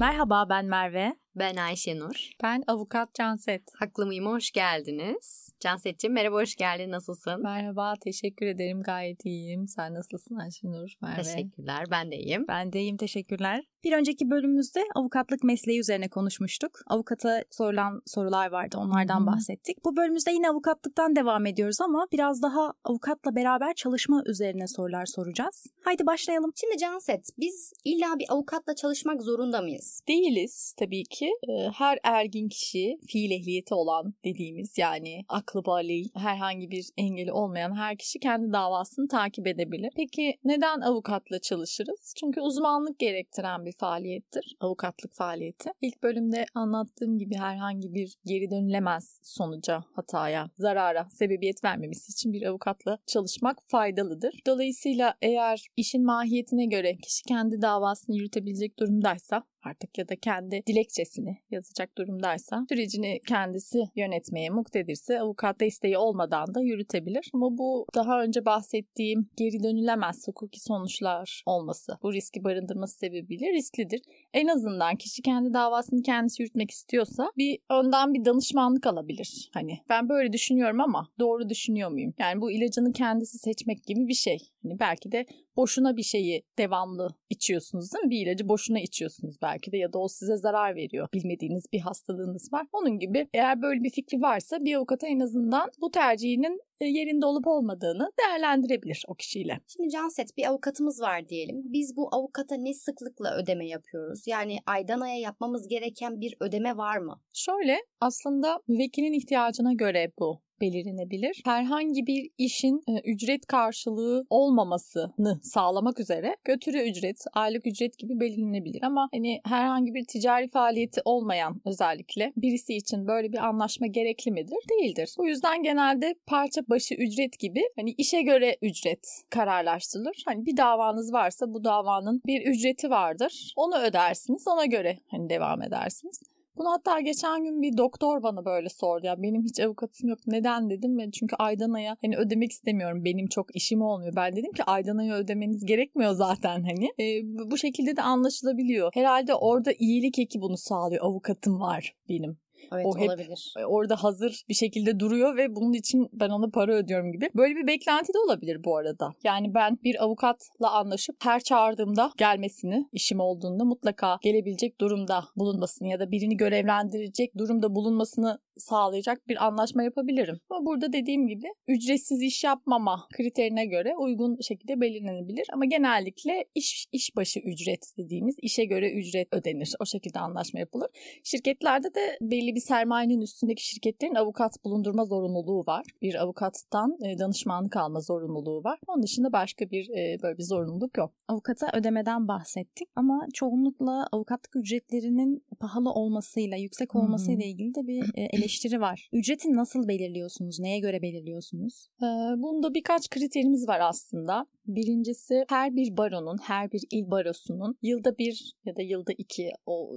[0.00, 1.16] Merhaba ben Merve.
[1.36, 2.30] Ben Ayşenur.
[2.42, 3.62] Ben avukat Canset.
[3.74, 4.26] Haklı mıyım?
[4.26, 5.50] Hoş geldiniz.
[5.60, 6.90] Canset'ciğim merhaba hoş geldin.
[6.90, 7.42] Nasılsın?
[7.42, 9.68] Merhaba teşekkür ederim gayet iyiyim.
[9.68, 10.90] Sen nasılsın Ayşenur?
[11.02, 11.22] Merve?
[11.22, 12.44] Teşekkürler ben de iyiyim.
[12.48, 13.64] Ben de iyiyim teşekkürler.
[13.84, 16.80] Bir önceki bölümümüzde avukatlık mesleği üzerine konuşmuştuk.
[16.86, 19.84] Avukata sorulan sorular vardı onlardan bahsettik.
[19.84, 25.66] Bu bölümümüzde yine avukatlıktan devam ediyoruz ama biraz daha avukatla beraber çalışma üzerine sorular soracağız.
[25.84, 26.52] Haydi başlayalım.
[26.60, 30.02] Şimdi Canset biz illa bir avukatla çalışmak zorunda mıyız?
[30.08, 31.30] Değiliz tabii ki ki
[31.74, 37.96] her ergin kişi fiil ehliyeti olan dediğimiz yani aklı bali herhangi bir engeli olmayan her
[37.96, 39.90] kişi kendi davasını takip edebilir.
[39.96, 42.14] Peki neden avukatla çalışırız?
[42.20, 45.70] Çünkü uzmanlık gerektiren bir faaliyettir avukatlık faaliyeti.
[45.80, 52.42] İlk bölümde anlattığım gibi herhangi bir geri dönülemez sonuca, hataya, zarara sebebiyet vermemesi için bir
[52.42, 54.34] avukatla çalışmak faydalıdır.
[54.46, 61.38] Dolayısıyla eğer işin mahiyetine göre kişi kendi davasını yürütebilecek durumdaysa artık ya da kendi dilekçesini
[61.50, 67.30] yazacak durumdaysa sürecini kendisi yönetmeye muktedirse avukat desteği olmadan da yürütebilir.
[67.34, 74.00] Ama bu daha önce bahsettiğim geri dönülemez hukuki sonuçlar olması, bu riski barındırması sebebiyle risklidir.
[74.34, 79.50] En azından kişi kendi davasını kendisi yürütmek istiyorsa bir önden bir danışmanlık alabilir.
[79.54, 82.14] Hani ben böyle düşünüyorum ama doğru düşünüyor muyum?
[82.18, 84.38] Yani bu ilacını kendisi seçmek gibi bir şey.
[84.62, 88.10] Hani belki de boşuna bir şeyi devamlı içiyorsunuz değil mi?
[88.10, 91.08] Bir ilacı boşuna içiyorsunuz belki de ya da o size zarar veriyor.
[91.14, 92.66] Bilmediğiniz bir hastalığınız var.
[92.72, 97.46] Onun gibi eğer böyle bir fikri varsa bir avukata en azından bu tercihinin yerinde olup
[97.46, 99.60] olmadığını değerlendirebilir o kişiyle.
[99.68, 101.62] Şimdi Canset bir avukatımız var diyelim.
[101.64, 104.26] Biz bu avukata ne sıklıkla ödeme yapıyoruz?
[104.26, 107.20] Yani aydan aya yapmamız gereken bir ödeme var mı?
[107.32, 111.40] Şöyle aslında vekilin ihtiyacına göre bu belirlenebilir.
[111.44, 118.82] Herhangi bir işin e, ücret karşılığı olmamasını sağlamak üzere götürü ücret, aylık ücret gibi belirlenebilir
[118.82, 124.58] ama hani herhangi bir ticari faaliyeti olmayan özellikle birisi için böyle bir anlaşma gerekli midir?
[124.70, 125.14] Değildir.
[125.18, 130.22] Bu yüzden genelde parça başı ücret gibi hani işe göre ücret kararlaştırılır.
[130.26, 133.52] Hani bir davanız varsa bu davanın bir ücreti vardır.
[133.56, 134.48] Onu ödersiniz.
[134.48, 136.20] Ona göre hani devam edersiniz.
[136.60, 139.06] Bunu hatta geçen gün bir doktor bana böyle sordu.
[139.06, 140.18] Ya benim hiç avukatım yok.
[140.26, 143.04] Neden dedim ve çünkü aydan aya hani ödemek istemiyorum.
[143.04, 144.12] Benim çok işim olmuyor.
[144.16, 146.86] Ben dedim ki aydan aya ödemeniz gerekmiyor zaten hani.
[147.00, 148.90] E, bu şekilde de anlaşılabiliyor.
[148.94, 151.04] Herhalde orada iyilik eki bunu sağlıyor.
[151.04, 152.38] Avukatım var benim.
[152.72, 153.54] Evet o hep olabilir.
[153.66, 157.30] orada hazır bir şekilde duruyor ve bunun için ben ona para ödüyorum gibi.
[157.36, 159.14] Böyle bir beklenti de olabilir bu arada.
[159.24, 166.00] Yani ben bir avukatla anlaşıp her çağırdığımda gelmesini, işim olduğunda mutlaka gelebilecek durumda bulunmasını ya
[166.00, 170.40] da birini görevlendirecek durumda bulunmasını sağlayacak bir anlaşma yapabilirim.
[170.50, 175.46] Ama burada dediğim gibi ücretsiz iş yapmama kriterine göre uygun şekilde belirlenebilir.
[175.52, 179.74] Ama genellikle iş, iş başı ücret dediğimiz işe göre ücret ödenir.
[179.80, 180.88] O şekilde anlaşma yapılır.
[181.24, 185.86] Şirketlerde de belli bir sermayenin üstündeki şirketlerin avukat bulundurma zorunluluğu var.
[186.02, 188.78] Bir avukattan e, danışmanlık alma zorunluluğu var.
[188.86, 191.14] Onun dışında başka bir e, böyle bir zorunluluk yok.
[191.28, 198.22] Avukata ödemeden bahsettik ama çoğunlukla avukatlık ücretlerinin pahalı olmasıyla, yüksek olmasıyla ilgili de bir e,
[198.32, 199.08] eleştiri eleştiri var.
[199.12, 200.60] Ücreti nasıl belirliyorsunuz?
[200.60, 201.88] Neye göre belirliyorsunuz?
[202.02, 202.06] Ee,
[202.36, 204.46] bunda birkaç kriterimiz var aslında.
[204.66, 209.92] Birincisi her bir baronun, her bir il barosunun yılda bir ya da yılda iki o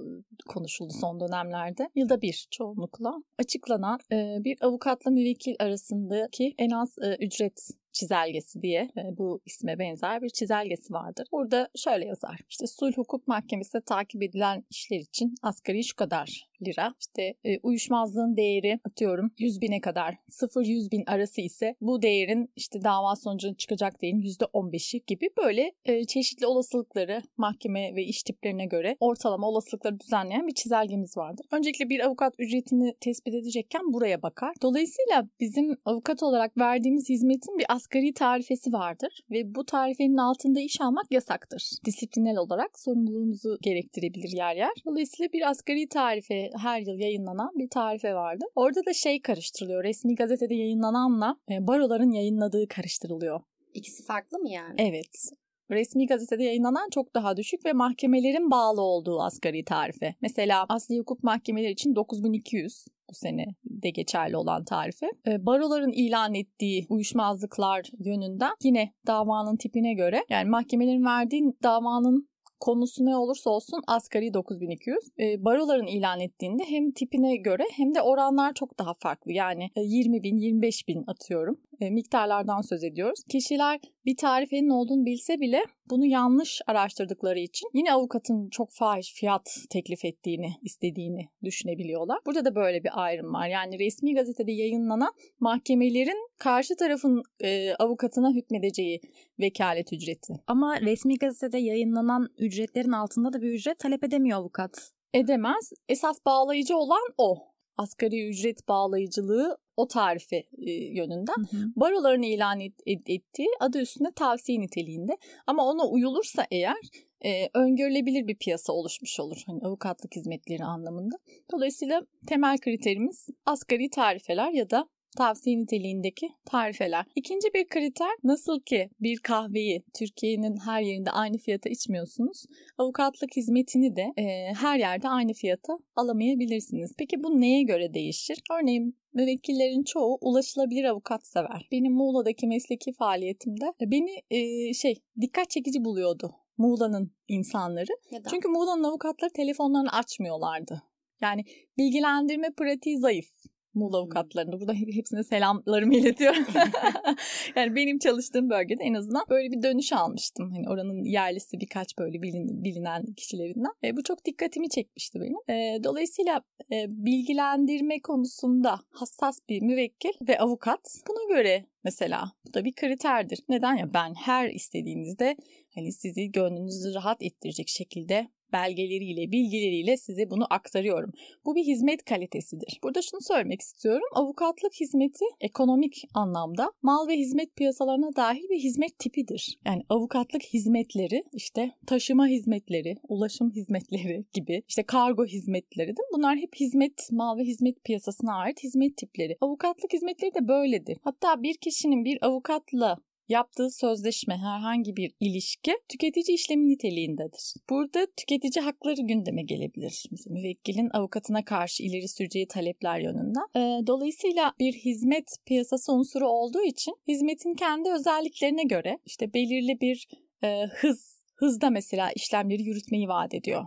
[0.48, 1.88] konuşuldu son dönemlerde.
[1.94, 8.80] Yılda bir çoğunlukla açıklanan e, bir avukatla müvekkil arasındaki en az e, ücret çizelgesi diye
[8.80, 11.26] e, bu isme benzer bir çizelgesi vardır.
[11.32, 12.40] Burada şöyle yazar.
[12.50, 16.94] İşte sulh hukuk mahkemesinde takip edilen işler için asgari şu kadar lira.
[17.00, 22.84] İşte e, uyuşmazlığın değeri atıyorum 100 bine kadar 0-100 bin arası ise bu değerin işte
[22.84, 28.96] dava sonucunda çıkacak değerin %15'i gibi böyle e, çeşitli olasılıkları mahkeme ve iş tiplerine göre
[29.00, 31.46] ortalama olasılıkları düzenleyen bir çizelgemiz vardır.
[31.52, 34.54] Öncelikle bir avukat ücretini tespit edecekken buraya bakar.
[34.62, 40.80] Dolayısıyla bizim avukat olarak verdiğimiz hizmetin bir asgari tarifesi vardır ve bu tarifenin altında iş
[40.80, 41.70] almak yasaktır.
[41.84, 44.72] Disiplinel olarak sorumluluğumuzu gerektirebilir yer yer.
[44.86, 48.44] Dolayısıyla bir asgari tarife her yıl yayınlanan bir tarife vardı.
[48.54, 49.84] Orada da şey karıştırılıyor.
[49.84, 53.40] Resmi gazetede yayınlananla e, baroların yayınladığı karıştırılıyor.
[53.74, 54.74] İkisi farklı mı yani?
[54.78, 55.30] Evet.
[55.70, 60.14] Resmi gazetede yayınlanan çok daha düşük ve mahkemelerin bağlı olduğu asgari tarife.
[60.20, 65.06] Mesela asli hukuk mahkemeleri için 9200 bu sene de geçerli olan tarife.
[65.26, 72.28] E, baroların ilan ettiği uyuşmazlıklar yönünden yine davanın tipine göre yani mahkemelerin verdiği davanın
[72.60, 74.98] konusu ne olursa olsun asgari 9200.
[75.18, 79.32] E, baroların ilan ettiğinde hem tipine göre hem de oranlar çok daha farklı.
[79.32, 81.60] Yani 20 e, bin, 25 bin atıyorum.
[81.84, 83.20] E, miktarlardan söz ediyoruz.
[83.28, 89.58] Kişiler bir tarifenin olduğunu bilse bile bunu yanlış araştırdıkları için yine avukatın çok fahiş fiyat
[89.70, 92.18] teklif ettiğini, istediğini düşünebiliyorlar.
[92.26, 93.48] Burada da böyle bir ayrım var.
[93.48, 99.00] Yani resmi gazetede yayınlanan mahkemelerin karşı tarafın e, avukatına hükmedeceği
[99.40, 100.34] vekalet ücreti.
[100.46, 104.92] Ama resmi gazetede yayınlanan ücretlerin altında da bir ücret talep edemiyor avukat.
[105.14, 105.72] Edemez.
[105.88, 110.44] Esas bağlayıcı olan o asgari ücret bağlayıcılığı o tarife
[110.92, 111.34] yönünden.
[111.50, 111.70] Hı hı.
[111.76, 115.16] Baroların ilan et, et, ettiği adı üstünde tavsiye niteliğinde.
[115.46, 116.76] Ama ona uyulursa eğer
[117.24, 119.42] e, öngörülebilir bir piyasa oluşmuş olur.
[119.46, 121.16] Hani avukatlık hizmetleri anlamında.
[121.52, 127.04] Dolayısıyla temel kriterimiz asgari tarifeler ya da tavsiye niteliğindeki tarifeler.
[127.14, 132.44] İkinci bir kriter nasıl ki bir kahveyi Türkiye'nin her yerinde aynı fiyata içmiyorsunuz.
[132.78, 136.94] Avukatlık hizmetini de e, her yerde aynı fiyata alamayabilirsiniz.
[136.98, 138.38] Peki bu neye göre değişir?
[138.60, 141.68] Örneğin müvekkillerin çoğu ulaşılabilir avukat sever.
[141.72, 147.92] Benim Muğla'daki mesleki faaliyetimde beni e, şey dikkat çekici buluyordu Muğla'nın insanları.
[148.12, 148.30] Neden?
[148.30, 150.82] Çünkü Muğla'nın avukatları telefonlarını açmıyorlardı.
[151.20, 151.44] Yani
[151.78, 153.26] bilgilendirme pratiği zayıf.
[153.74, 154.60] Muğla avukatlarında.
[154.60, 156.44] Burada hepsine selamlarımı iletiyorum.
[157.56, 160.50] yani benim çalıştığım bölgede en azından böyle bir dönüş almıştım.
[160.52, 163.72] Hani oranın yerlisi birkaç böyle bilin, bilinen kişilerinden.
[163.84, 165.58] E, bu çok dikkatimi çekmişti benim.
[165.58, 166.42] E, dolayısıyla
[166.72, 173.38] e, bilgilendirme konusunda hassas bir müvekkil ve avukat buna göre mesela bu da bir kriterdir.
[173.48, 175.36] Neden ya ben her istediğinizde
[175.74, 181.12] hani sizi gönlünüzü rahat ettirecek şekilde belgeleriyle, bilgileriyle size bunu aktarıyorum.
[181.44, 182.78] Bu bir hizmet kalitesidir.
[182.82, 184.08] Burada şunu söylemek istiyorum.
[184.14, 189.58] Avukatlık hizmeti ekonomik anlamda mal ve hizmet piyasalarına dahil bir hizmet tipidir.
[189.66, 196.08] Yani avukatlık hizmetleri işte taşıma hizmetleri, ulaşım hizmetleri gibi işte kargo hizmetleri değil?
[196.16, 199.36] Bunlar hep hizmet, mal ve hizmet piyasasına ait hizmet tipleri.
[199.40, 200.98] Avukatlık hizmetleri de böyledir.
[201.02, 202.98] Hatta bir kişinin bir avukatla
[203.28, 207.54] yaptığı sözleşme herhangi bir ilişki tüketici işlemi niteliğindedir.
[207.70, 210.04] Burada tüketici hakları gündeme gelebilir.
[210.10, 213.46] Mesela müvekkilin avukatına karşı ileri süreceği talepler yönünden.
[213.56, 220.08] Ee, dolayısıyla bir hizmet piyasası unsuru olduğu için hizmetin kendi özelliklerine göre işte belirli bir
[220.44, 223.64] e, hız hızda mesela işlemleri yürütmeyi vaat ediyor.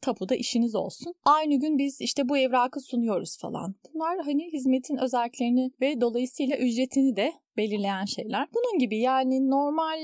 [0.00, 1.14] Tapuda işiniz olsun.
[1.24, 3.74] Aynı gün biz işte bu evrakı sunuyoruz falan.
[3.94, 8.48] Bunlar hani hizmetin özelliklerini ve dolayısıyla ücretini de belirleyen şeyler.
[8.54, 9.98] Bunun gibi yani normal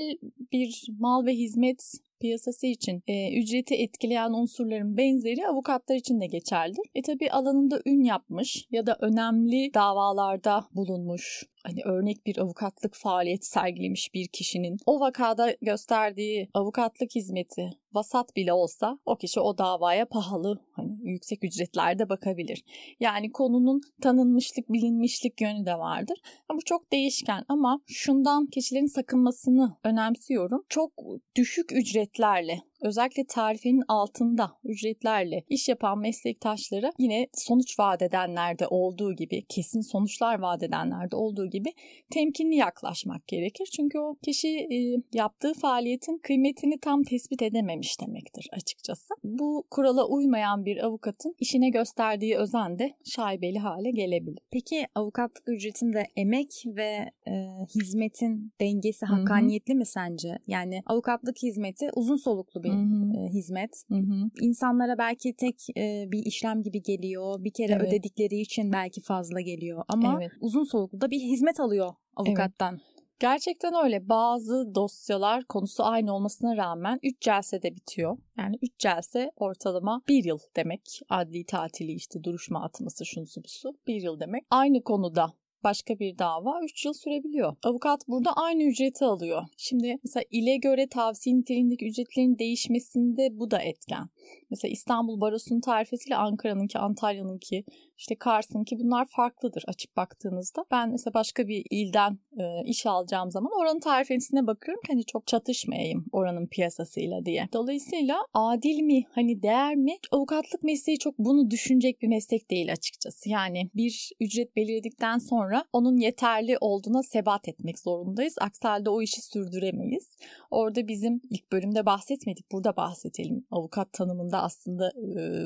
[0.51, 6.89] bir mal ve hizmet piyasası için e, ücreti etkileyen unsurların benzeri avukatlar için de geçerlidir.
[6.95, 13.45] E tabi alanında ün yapmış ya da önemli davalarda bulunmuş hani örnek bir avukatlık faaliyet
[13.45, 20.05] sergilemiş bir kişinin o vakada gösterdiği avukatlık hizmeti vasat bile olsa o kişi o davaya
[20.05, 22.63] pahalı hani yüksek ücretlerde bakabilir.
[22.99, 26.17] Yani konunun tanınmışlık, bilinmişlik yönü de vardır.
[26.51, 30.63] Bu çok değişken ama şundan kişilerin sakınmasını önemsiyorum.
[30.69, 30.91] Çok
[31.35, 39.45] düşük ücretlerle özellikle tarifenin altında ücretlerle iş yapan meslektaşları yine sonuç vaat edenlerde olduğu gibi,
[39.49, 41.69] kesin sonuçlar vaat edenlerde olduğu gibi
[42.11, 43.69] temkinli yaklaşmak gerekir.
[43.75, 44.77] Çünkü o kişi e,
[45.13, 49.13] yaptığı faaliyetin kıymetini tam tespit edememiş demektir açıkçası.
[49.23, 54.39] Bu kurala uymayan bir avukatın işine gösterdiği özen de şaibeli hale gelebilir.
[54.51, 57.33] Peki avukatlık ücretinde emek ve e,
[57.75, 59.79] hizmetin dengesi hakkaniyetli Hı-hı.
[59.79, 60.39] mi sence?
[60.47, 63.83] Yani avukatlık hizmeti uzun soluklu bir bir e, hizmet.
[63.89, 64.29] Hı-hı.
[64.41, 67.43] İnsanlara belki tek e, bir işlem gibi geliyor.
[67.43, 67.87] Bir kere evet.
[67.87, 69.83] ödedikleri için belki fazla geliyor.
[69.87, 70.31] Ama evet.
[70.41, 72.73] uzun soluklu da bir hizmet alıyor avukattan.
[72.73, 72.99] Evet.
[73.19, 74.09] Gerçekten öyle.
[74.09, 78.17] Bazı dosyalar konusu aynı olmasına rağmen 3 celsede bitiyor.
[78.37, 80.99] Yani 3 celse ortalama 1 yıl demek.
[81.09, 84.43] Adli tatili işte duruşma atması şunsu busu 1 yıl demek.
[84.49, 87.55] Aynı konuda başka bir dava 3 yıl sürebiliyor.
[87.63, 89.43] Avukat burada aynı ücreti alıyor.
[89.57, 94.09] Şimdi mesela ile göre tavsiye niteliğindeki ücretlerin değişmesinde bu da etken.
[94.49, 97.63] Mesela İstanbul Barosu'nun tarifesiyle Ankara'nınki, Antalya'nınki,
[97.97, 100.65] işte Kars'ınki bunlar farklıdır açıp baktığınızda.
[100.71, 105.27] Ben mesela başka bir ilden e, iş alacağım zaman oranın tarifesine bakıyorum ki hani çok
[105.27, 107.49] çatışmayayım oranın piyasasıyla diye.
[107.53, 109.97] Dolayısıyla adil mi, hani değer mi?
[110.11, 113.29] Avukatlık mesleği çok bunu düşünecek bir meslek değil açıkçası.
[113.29, 118.35] Yani bir ücret belirledikten sonra onun yeterli olduğuna sebat etmek zorundayız.
[118.41, 120.09] Aksi halde o işi sürdüremeyiz.
[120.51, 122.51] Orada bizim ilk bölümde bahsetmedik.
[122.51, 123.45] Burada bahsedelim.
[123.51, 124.91] Avukat tanımında aslında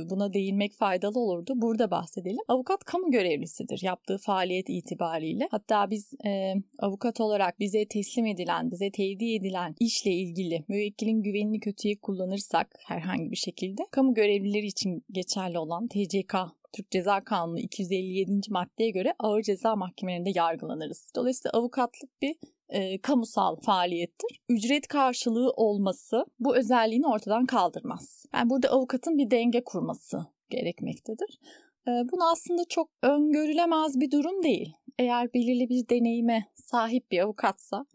[0.09, 1.53] buna değinmek faydalı olurdu.
[1.55, 2.43] Burada bahsedelim.
[2.47, 5.47] Avukat kamu görevlisidir yaptığı faaliyet itibariyle.
[5.51, 6.13] Hatta biz
[6.79, 13.31] avukat olarak bize teslim edilen, bize tevdi edilen işle ilgili müvekkilin güvenini kötüye kullanırsak herhangi
[13.31, 16.35] bir şekilde kamu görevlileri için geçerli olan TCK
[16.73, 18.31] Türk Ceza Kanunu 257.
[18.49, 21.11] maddeye göre ağır ceza mahkemelerinde yargılanırız.
[21.15, 22.35] Dolayısıyla avukatlık bir
[22.73, 24.41] e, kamusal faaliyettir.
[24.49, 28.25] Ücret karşılığı olması bu özelliğini ortadan kaldırmaz.
[28.33, 31.39] Yani burada avukatın bir denge kurması gerekmektedir.
[31.87, 34.73] E, bunu aslında çok öngörülemez bir durum değil.
[34.99, 37.85] Eğer belirli bir deneyime sahip bir avukatsa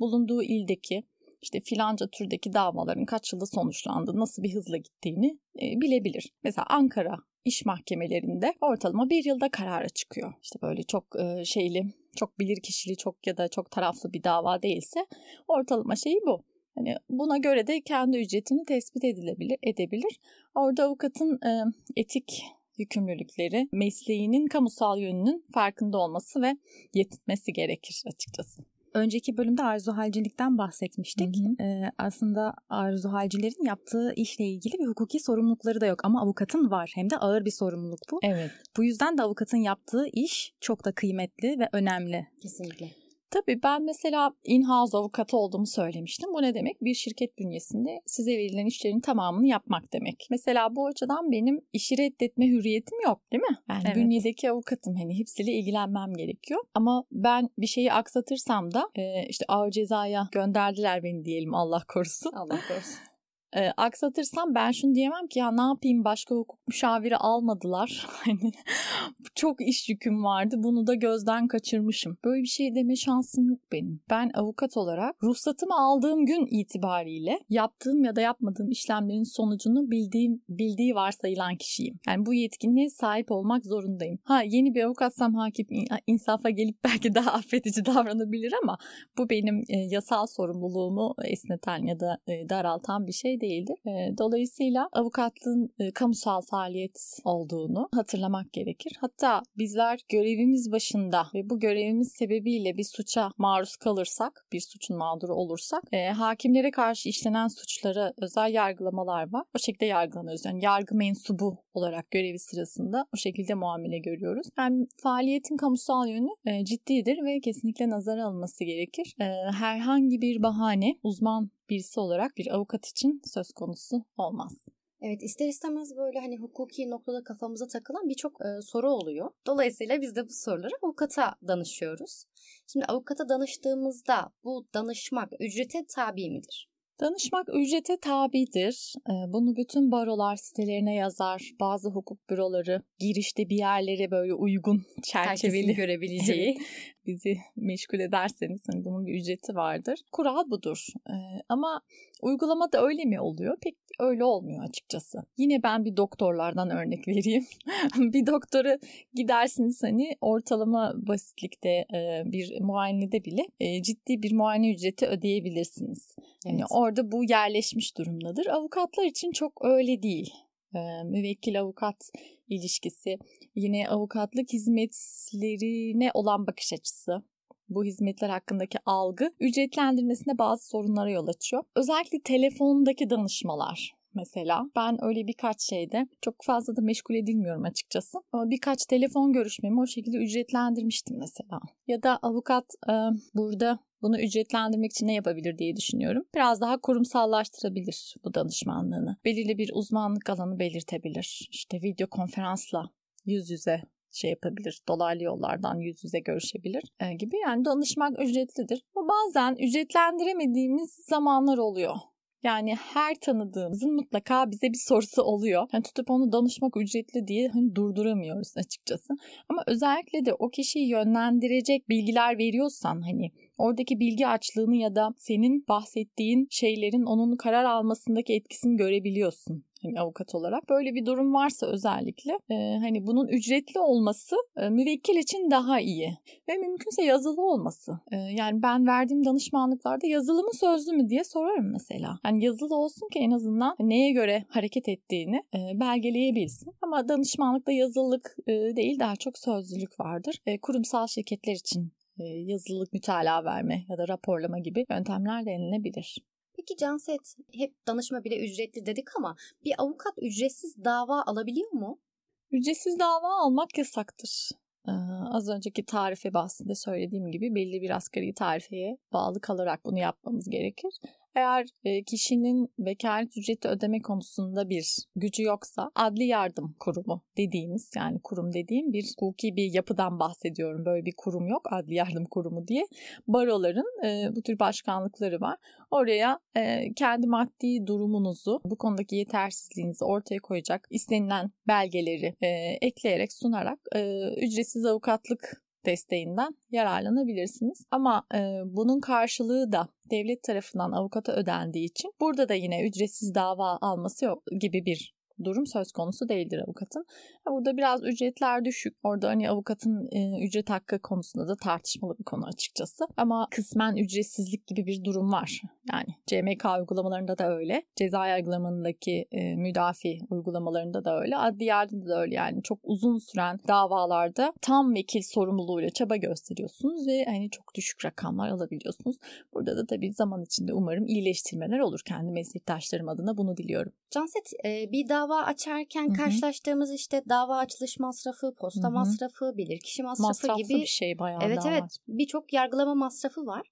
[0.00, 1.04] bulunduğu ildeki
[1.42, 6.32] işte filanca türdeki davaların kaç yılda sonuçlandı, nasıl bir hızla gittiğini e, bilebilir.
[6.44, 10.34] Mesela Ankara iş mahkemelerinde ortalama bir yılda karara çıkıyor.
[10.42, 11.82] İşte böyle çok e, şeyli,
[12.16, 15.06] çok bilir kişili, çok ya da çok taraflı bir dava değilse
[15.48, 16.44] ortalama şeyi bu.
[16.74, 20.20] Hani buna göre de kendi ücretini tespit edilebilir, edebilir.
[20.54, 21.62] Orada avukatın e,
[21.96, 22.44] etik
[22.78, 26.56] yükümlülükleri, mesleğinin kamusal yönünün farkında olması ve
[26.94, 28.62] yetinmesi gerekir açıkçası.
[28.96, 31.36] Önceki bölümde arzu halcilikten bahsetmiştik.
[31.36, 31.66] Hı hı.
[31.66, 36.92] Ee, aslında arzu halcilerin yaptığı işle ilgili bir hukuki sorumlulukları da yok ama avukatın var.
[36.94, 38.20] Hem de ağır bir sorumluluk bu.
[38.22, 38.50] Evet.
[38.76, 42.26] Bu yüzden de avukatın yaptığı iş çok da kıymetli ve önemli.
[42.42, 43.05] Kesinlikle.
[43.30, 46.30] Tabii ben mesela in-house avukatı olduğumu söylemiştim.
[46.34, 46.84] Bu ne demek?
[46.84, 50.26] Bir şirket bünyesinde size verilen işlerin tamamını yapmak demek.
[50.30, 53.56] Mesela bu açıdan benim işi reddetme hürriyetim yok değil mi?
[53.68, 53.96] Yani Evet.
[53.96, 56.60] bünyedeki avukatım hani hepsiyle ilgilenmem gerekiyor.
[56.74, 58.90] Ama ben bir şeyi aksatırsam da
[59.28, 62.32] işte ağır cezaya gönderdiler beni diyelim Allah korusun.
[62.32, 62.98] Allah korusun.
[63.56, 68.06] E, aksatırsam ben şunu diyemem ki ya ne yapayım başka hukuk müşaviri almadılar.
[68.26, 68.52] Hani
[69.34, 72.16] çok iş yüküm vardı bunu da gözden kaçırmışım.
[72.24, 74.00] Böyle bir şey deme şansım yok benim.
[74.10, 80.94] Ben avukat olarak ruhsatımı aldığım gün itibariyle yaptığım ya da yapmadığım işlemlerin sonucunu bildiğim bildiği
[80.94, 81.98] varsayılan kişiyim.
[82.06, 84.18] Yani bu yetkinliğe sahip olmak zorundayım.
[84.24, 85.66] Ha yeni bir avukatsam hakim
[86.06, 88.78] insafa gelip belki daha affedici davranabilir ama
[89.18, 93.45] bu benim e, yasal sorumluluğumu esneten ya da e, daraltan bir şey değildir.
[93.86, 98.92] E, dolayısıyla avukatlığın e, kamusal faaliyet olduğunu hatırlamak gerekir.
[99.00, 105.34] Hatta bizler görevimiz başında ve bu görevimiz sebebiyle bir suça maruz kalırsak, bir suçun mağduru
[105.34, 109.44] olursak, e, hakimlere karşı işlenen suçlara özel yargılamalar var.
[109.56, 110.44] O şekilde yargılanıyoruz.
[110.44, 114.46] Yani yargı mensubu olarak görevi sırasında o şekilde muamele görüyoruz.
[114.58, 119.14] Yani faaliyetin kamusal yönü e, ciddidir ve kesinlikle nazara alınması gerekir.
[119.58, 124.52] Herhangi bir bahane uzman birisi olarak bir avukat için söz konusu olmaz.
[125.00, 129.30] Evet ister istemez böyle hani hukuki noktada kafamıza takılan birçok e, soru oluyor.
[129.46, 132.24] Dolayısıyla biz de bu soruları avukata danışıyoruz.
[132.66, 136.68] Şimdi avukata danıştığımızda bu danışmak ücrete tabi midir?
[137.00, 138.94] Danışmak ücrete tabidir.
[139.10, 141.52] Ee, Bunu bütün barolar sitelerine yazar.
[141.60, 144.76] Bazı hukuk büroları girişte bir yerlere böyle uygun
[145.12, 146.58] Herkesin çerçeveli görebileceği.
[147.06, 150.00] bizi meşgul ederseniz hani bunun bir ücreti vardır.
[150.12, 150.86] Kural budur.
[151.10, 151.12] Ee,
[151.48, 151.80] ama
[152.22, 153.56] uygulamada öyle mi oluyor?
[153.62, 155.18] Pek öyle olmuyor açıkçası.
[155.38, 157.46] Yine ben bir doktorlardan örnek vereyim.
[157.98, 158.78] bir doktora
[159.14, 166.16] gidersiniz hani ortalama basitlikte e, bir muayenede bile e, ciddi bir muayene ücreti ödeyebilirsiniz.
[166.46, 166.66] Yani Evet.
[166.70, 168.46] orada bu yerleşmiş durumdadır.
[168.46, 170.34] Avukatlar için çok öyle değil.
[170.74, 172.10] Ee, müvekkil avukat
[172.48, 173.18] ilişkisi,
[173.54, 177.22] yine avukatlık hizmetlerine olan bakış açısı,
[177.68, 181.62] bu hizmetler hakkındaki algı ücretlendirmesinde bazı sorunlara yol açıyor.
[181.76, 184.62] Özellikle telefondaki danışmalar mesela.
[184.76, 188.18] Ben öyle birkaç şeyde çok fazla da meşgul edilmiyorum açıkçası.
[188.32, 191.60] Ama birkaç telefon görüşmemi o şekilde ücretlendirmiştim mesela.
[191.86, 192.92] Ya da avukat e,
[193.34, 196.24] burada bunu ücretlendirmek için ne yapabilir diye düşünüyorum.
[196.34, 199.16] Biraz daha kurumsallaştırabilir bu danışmanlığını.
[199.24, 201.48] Belirli bir uzmanlık alanı belirtebilir.
[201.50, 202.90] İşte video konferansla
[203.24, 204.82] yüz yüze şey yapabilir.
[204.88, 207.36] Dolaylı yollardan yüz yüze görüşebilir e, gibi.
[207.46, 208.84] Yani danışmak ücretlidir.
[208.96, 211.94] Ama bazen ücretlendiremediğimiz zamanlar oluyor.
[212.46, 215.68] Yani her tanıdığımızın mutlaka bize bir sorusu oluyor.
[215.72, 219.14] Yani tutup onu danışmak ücretli diye hani durduramıyoruz açıkçası.
[219.48, 225.64] Ama özellikle de o kişiyi yönlendirecek bilgiler veriyorsan hani oradaki bilgi açlığını ya da senin
[225.68, 230.68] bahsettiğin şeylerin onun karar almasındaki etkisini görebiliyorsun hani avukat olarak.
[230.68, 236.18] Böyle bir durum varsa özellikle e, hani bunun ücretli olması e, müvekkil için daha iyi
[236.48, 237.92] ve mümkünse yazılı olması.
[238.12, 242.18] E, yani ben verdiğim danışmanlıklarda yazılı mı sözlü mü diye sorarım mesela.
[242.24, 246.72] Yani yazılı olsun ki en azından neye göre hareket ettiğini e, belgeleyebilsin.
[246.82, 250.40] Ama danışmanlıkta yazılılık e, değil daha çok sözlülük vardır.
[250.46, 251.92] E, kurumsal şirketler için
[252.24, 256.18] yazılılık mütalaa verme ya da raporlama gibi yöntemler denilebilir.
[256.56, 262.00] Peki Canset hep danışma bile ücretli dedik ama bir avukat ücretsiz dava alabiliyor mu?
[262.50, 264.50] Ücretsiz dava almak yasaktır.
[264.88, 264.92] Ee,
[265.32, 270.90] az önceki tarife bahsinde söylediğim gibi belli bir asgari tarifeye bağlı kalarak bunu yapmamız gerekir.
[271.36, 278.20] Eğer e, kişinin vekalet ücreti ödeme konusunda bir gücü yoksa adli yardım kurumu dediğimiz yani
[278.22, 280.84] kurum dediğim bir hukuki bir yapıdan bahsediyorum.
[280.84, 282.86] Böyle bir kurum yok adli yardım kurumu diye.
[283.26, 285.56] Baroların e, bu tür başkanlıkları var.
[285.90, 292.48] Oraya e, kendi maddi durumunuzu, bu konudaki yetersizliğinizi ortaya koyacak istenilen belgeleri e,
[292.80, 297.86] ekleyerek sunarak e, ücretsiz avukatlık desteğinden yararlanabilirsiniz.
[297.90, 303.78] Ama e, bunun karşılığı da devlet tarafından avukata ödendiği için burada da yine ücretsiz dava
[303.80, 307.06] alması yok gibi bir durum söz konusu değildir avukatın.
[307.50, 308.96] Burada biraz ücretler düşük.
[309.02, 313.04] Orada hani avukatın e, ücret hakkı konusunda da tartışmalı bir konu açıkçası.
[313.16, 315.62] Ama kısmen ücretsizlik gibi bir durum var.
[315.92, 317.82] Yani CMK uygulamalarında da öyle.
[317.96, 321.36] Ceza yargılamanındaki e, müdafi uygulamalarında da öyle.
[321.36, 322.62] Adli yardımda da öyle yani.
[322.62, 329.16] Çok uzun süren davalarda tam vekil sorumluluğuyla çaba gösteriyorsunuz ve hani çok düşük rakamlar alabiliyorsunuz.
[329.54, 332.00] Burada da tabii zaman içinde umarım iyileştirmeler olur.
[332.04, 333.92] Kendi meslektaşlarım adına bunu diliyorum.
[334.10, 336.16] Canset e, bir dava açarken Hı-hı.
[336.16, 338.94] karşılaştığımız işte dava açılış masrafı, posta Hı-hı.
[338.94, 341.68] masrafı, bilirkişi masrafı Masraflı gibi bir şey bayağı Evet dava.
[341.72, 343.66] evet birçok yargılama masrafı var.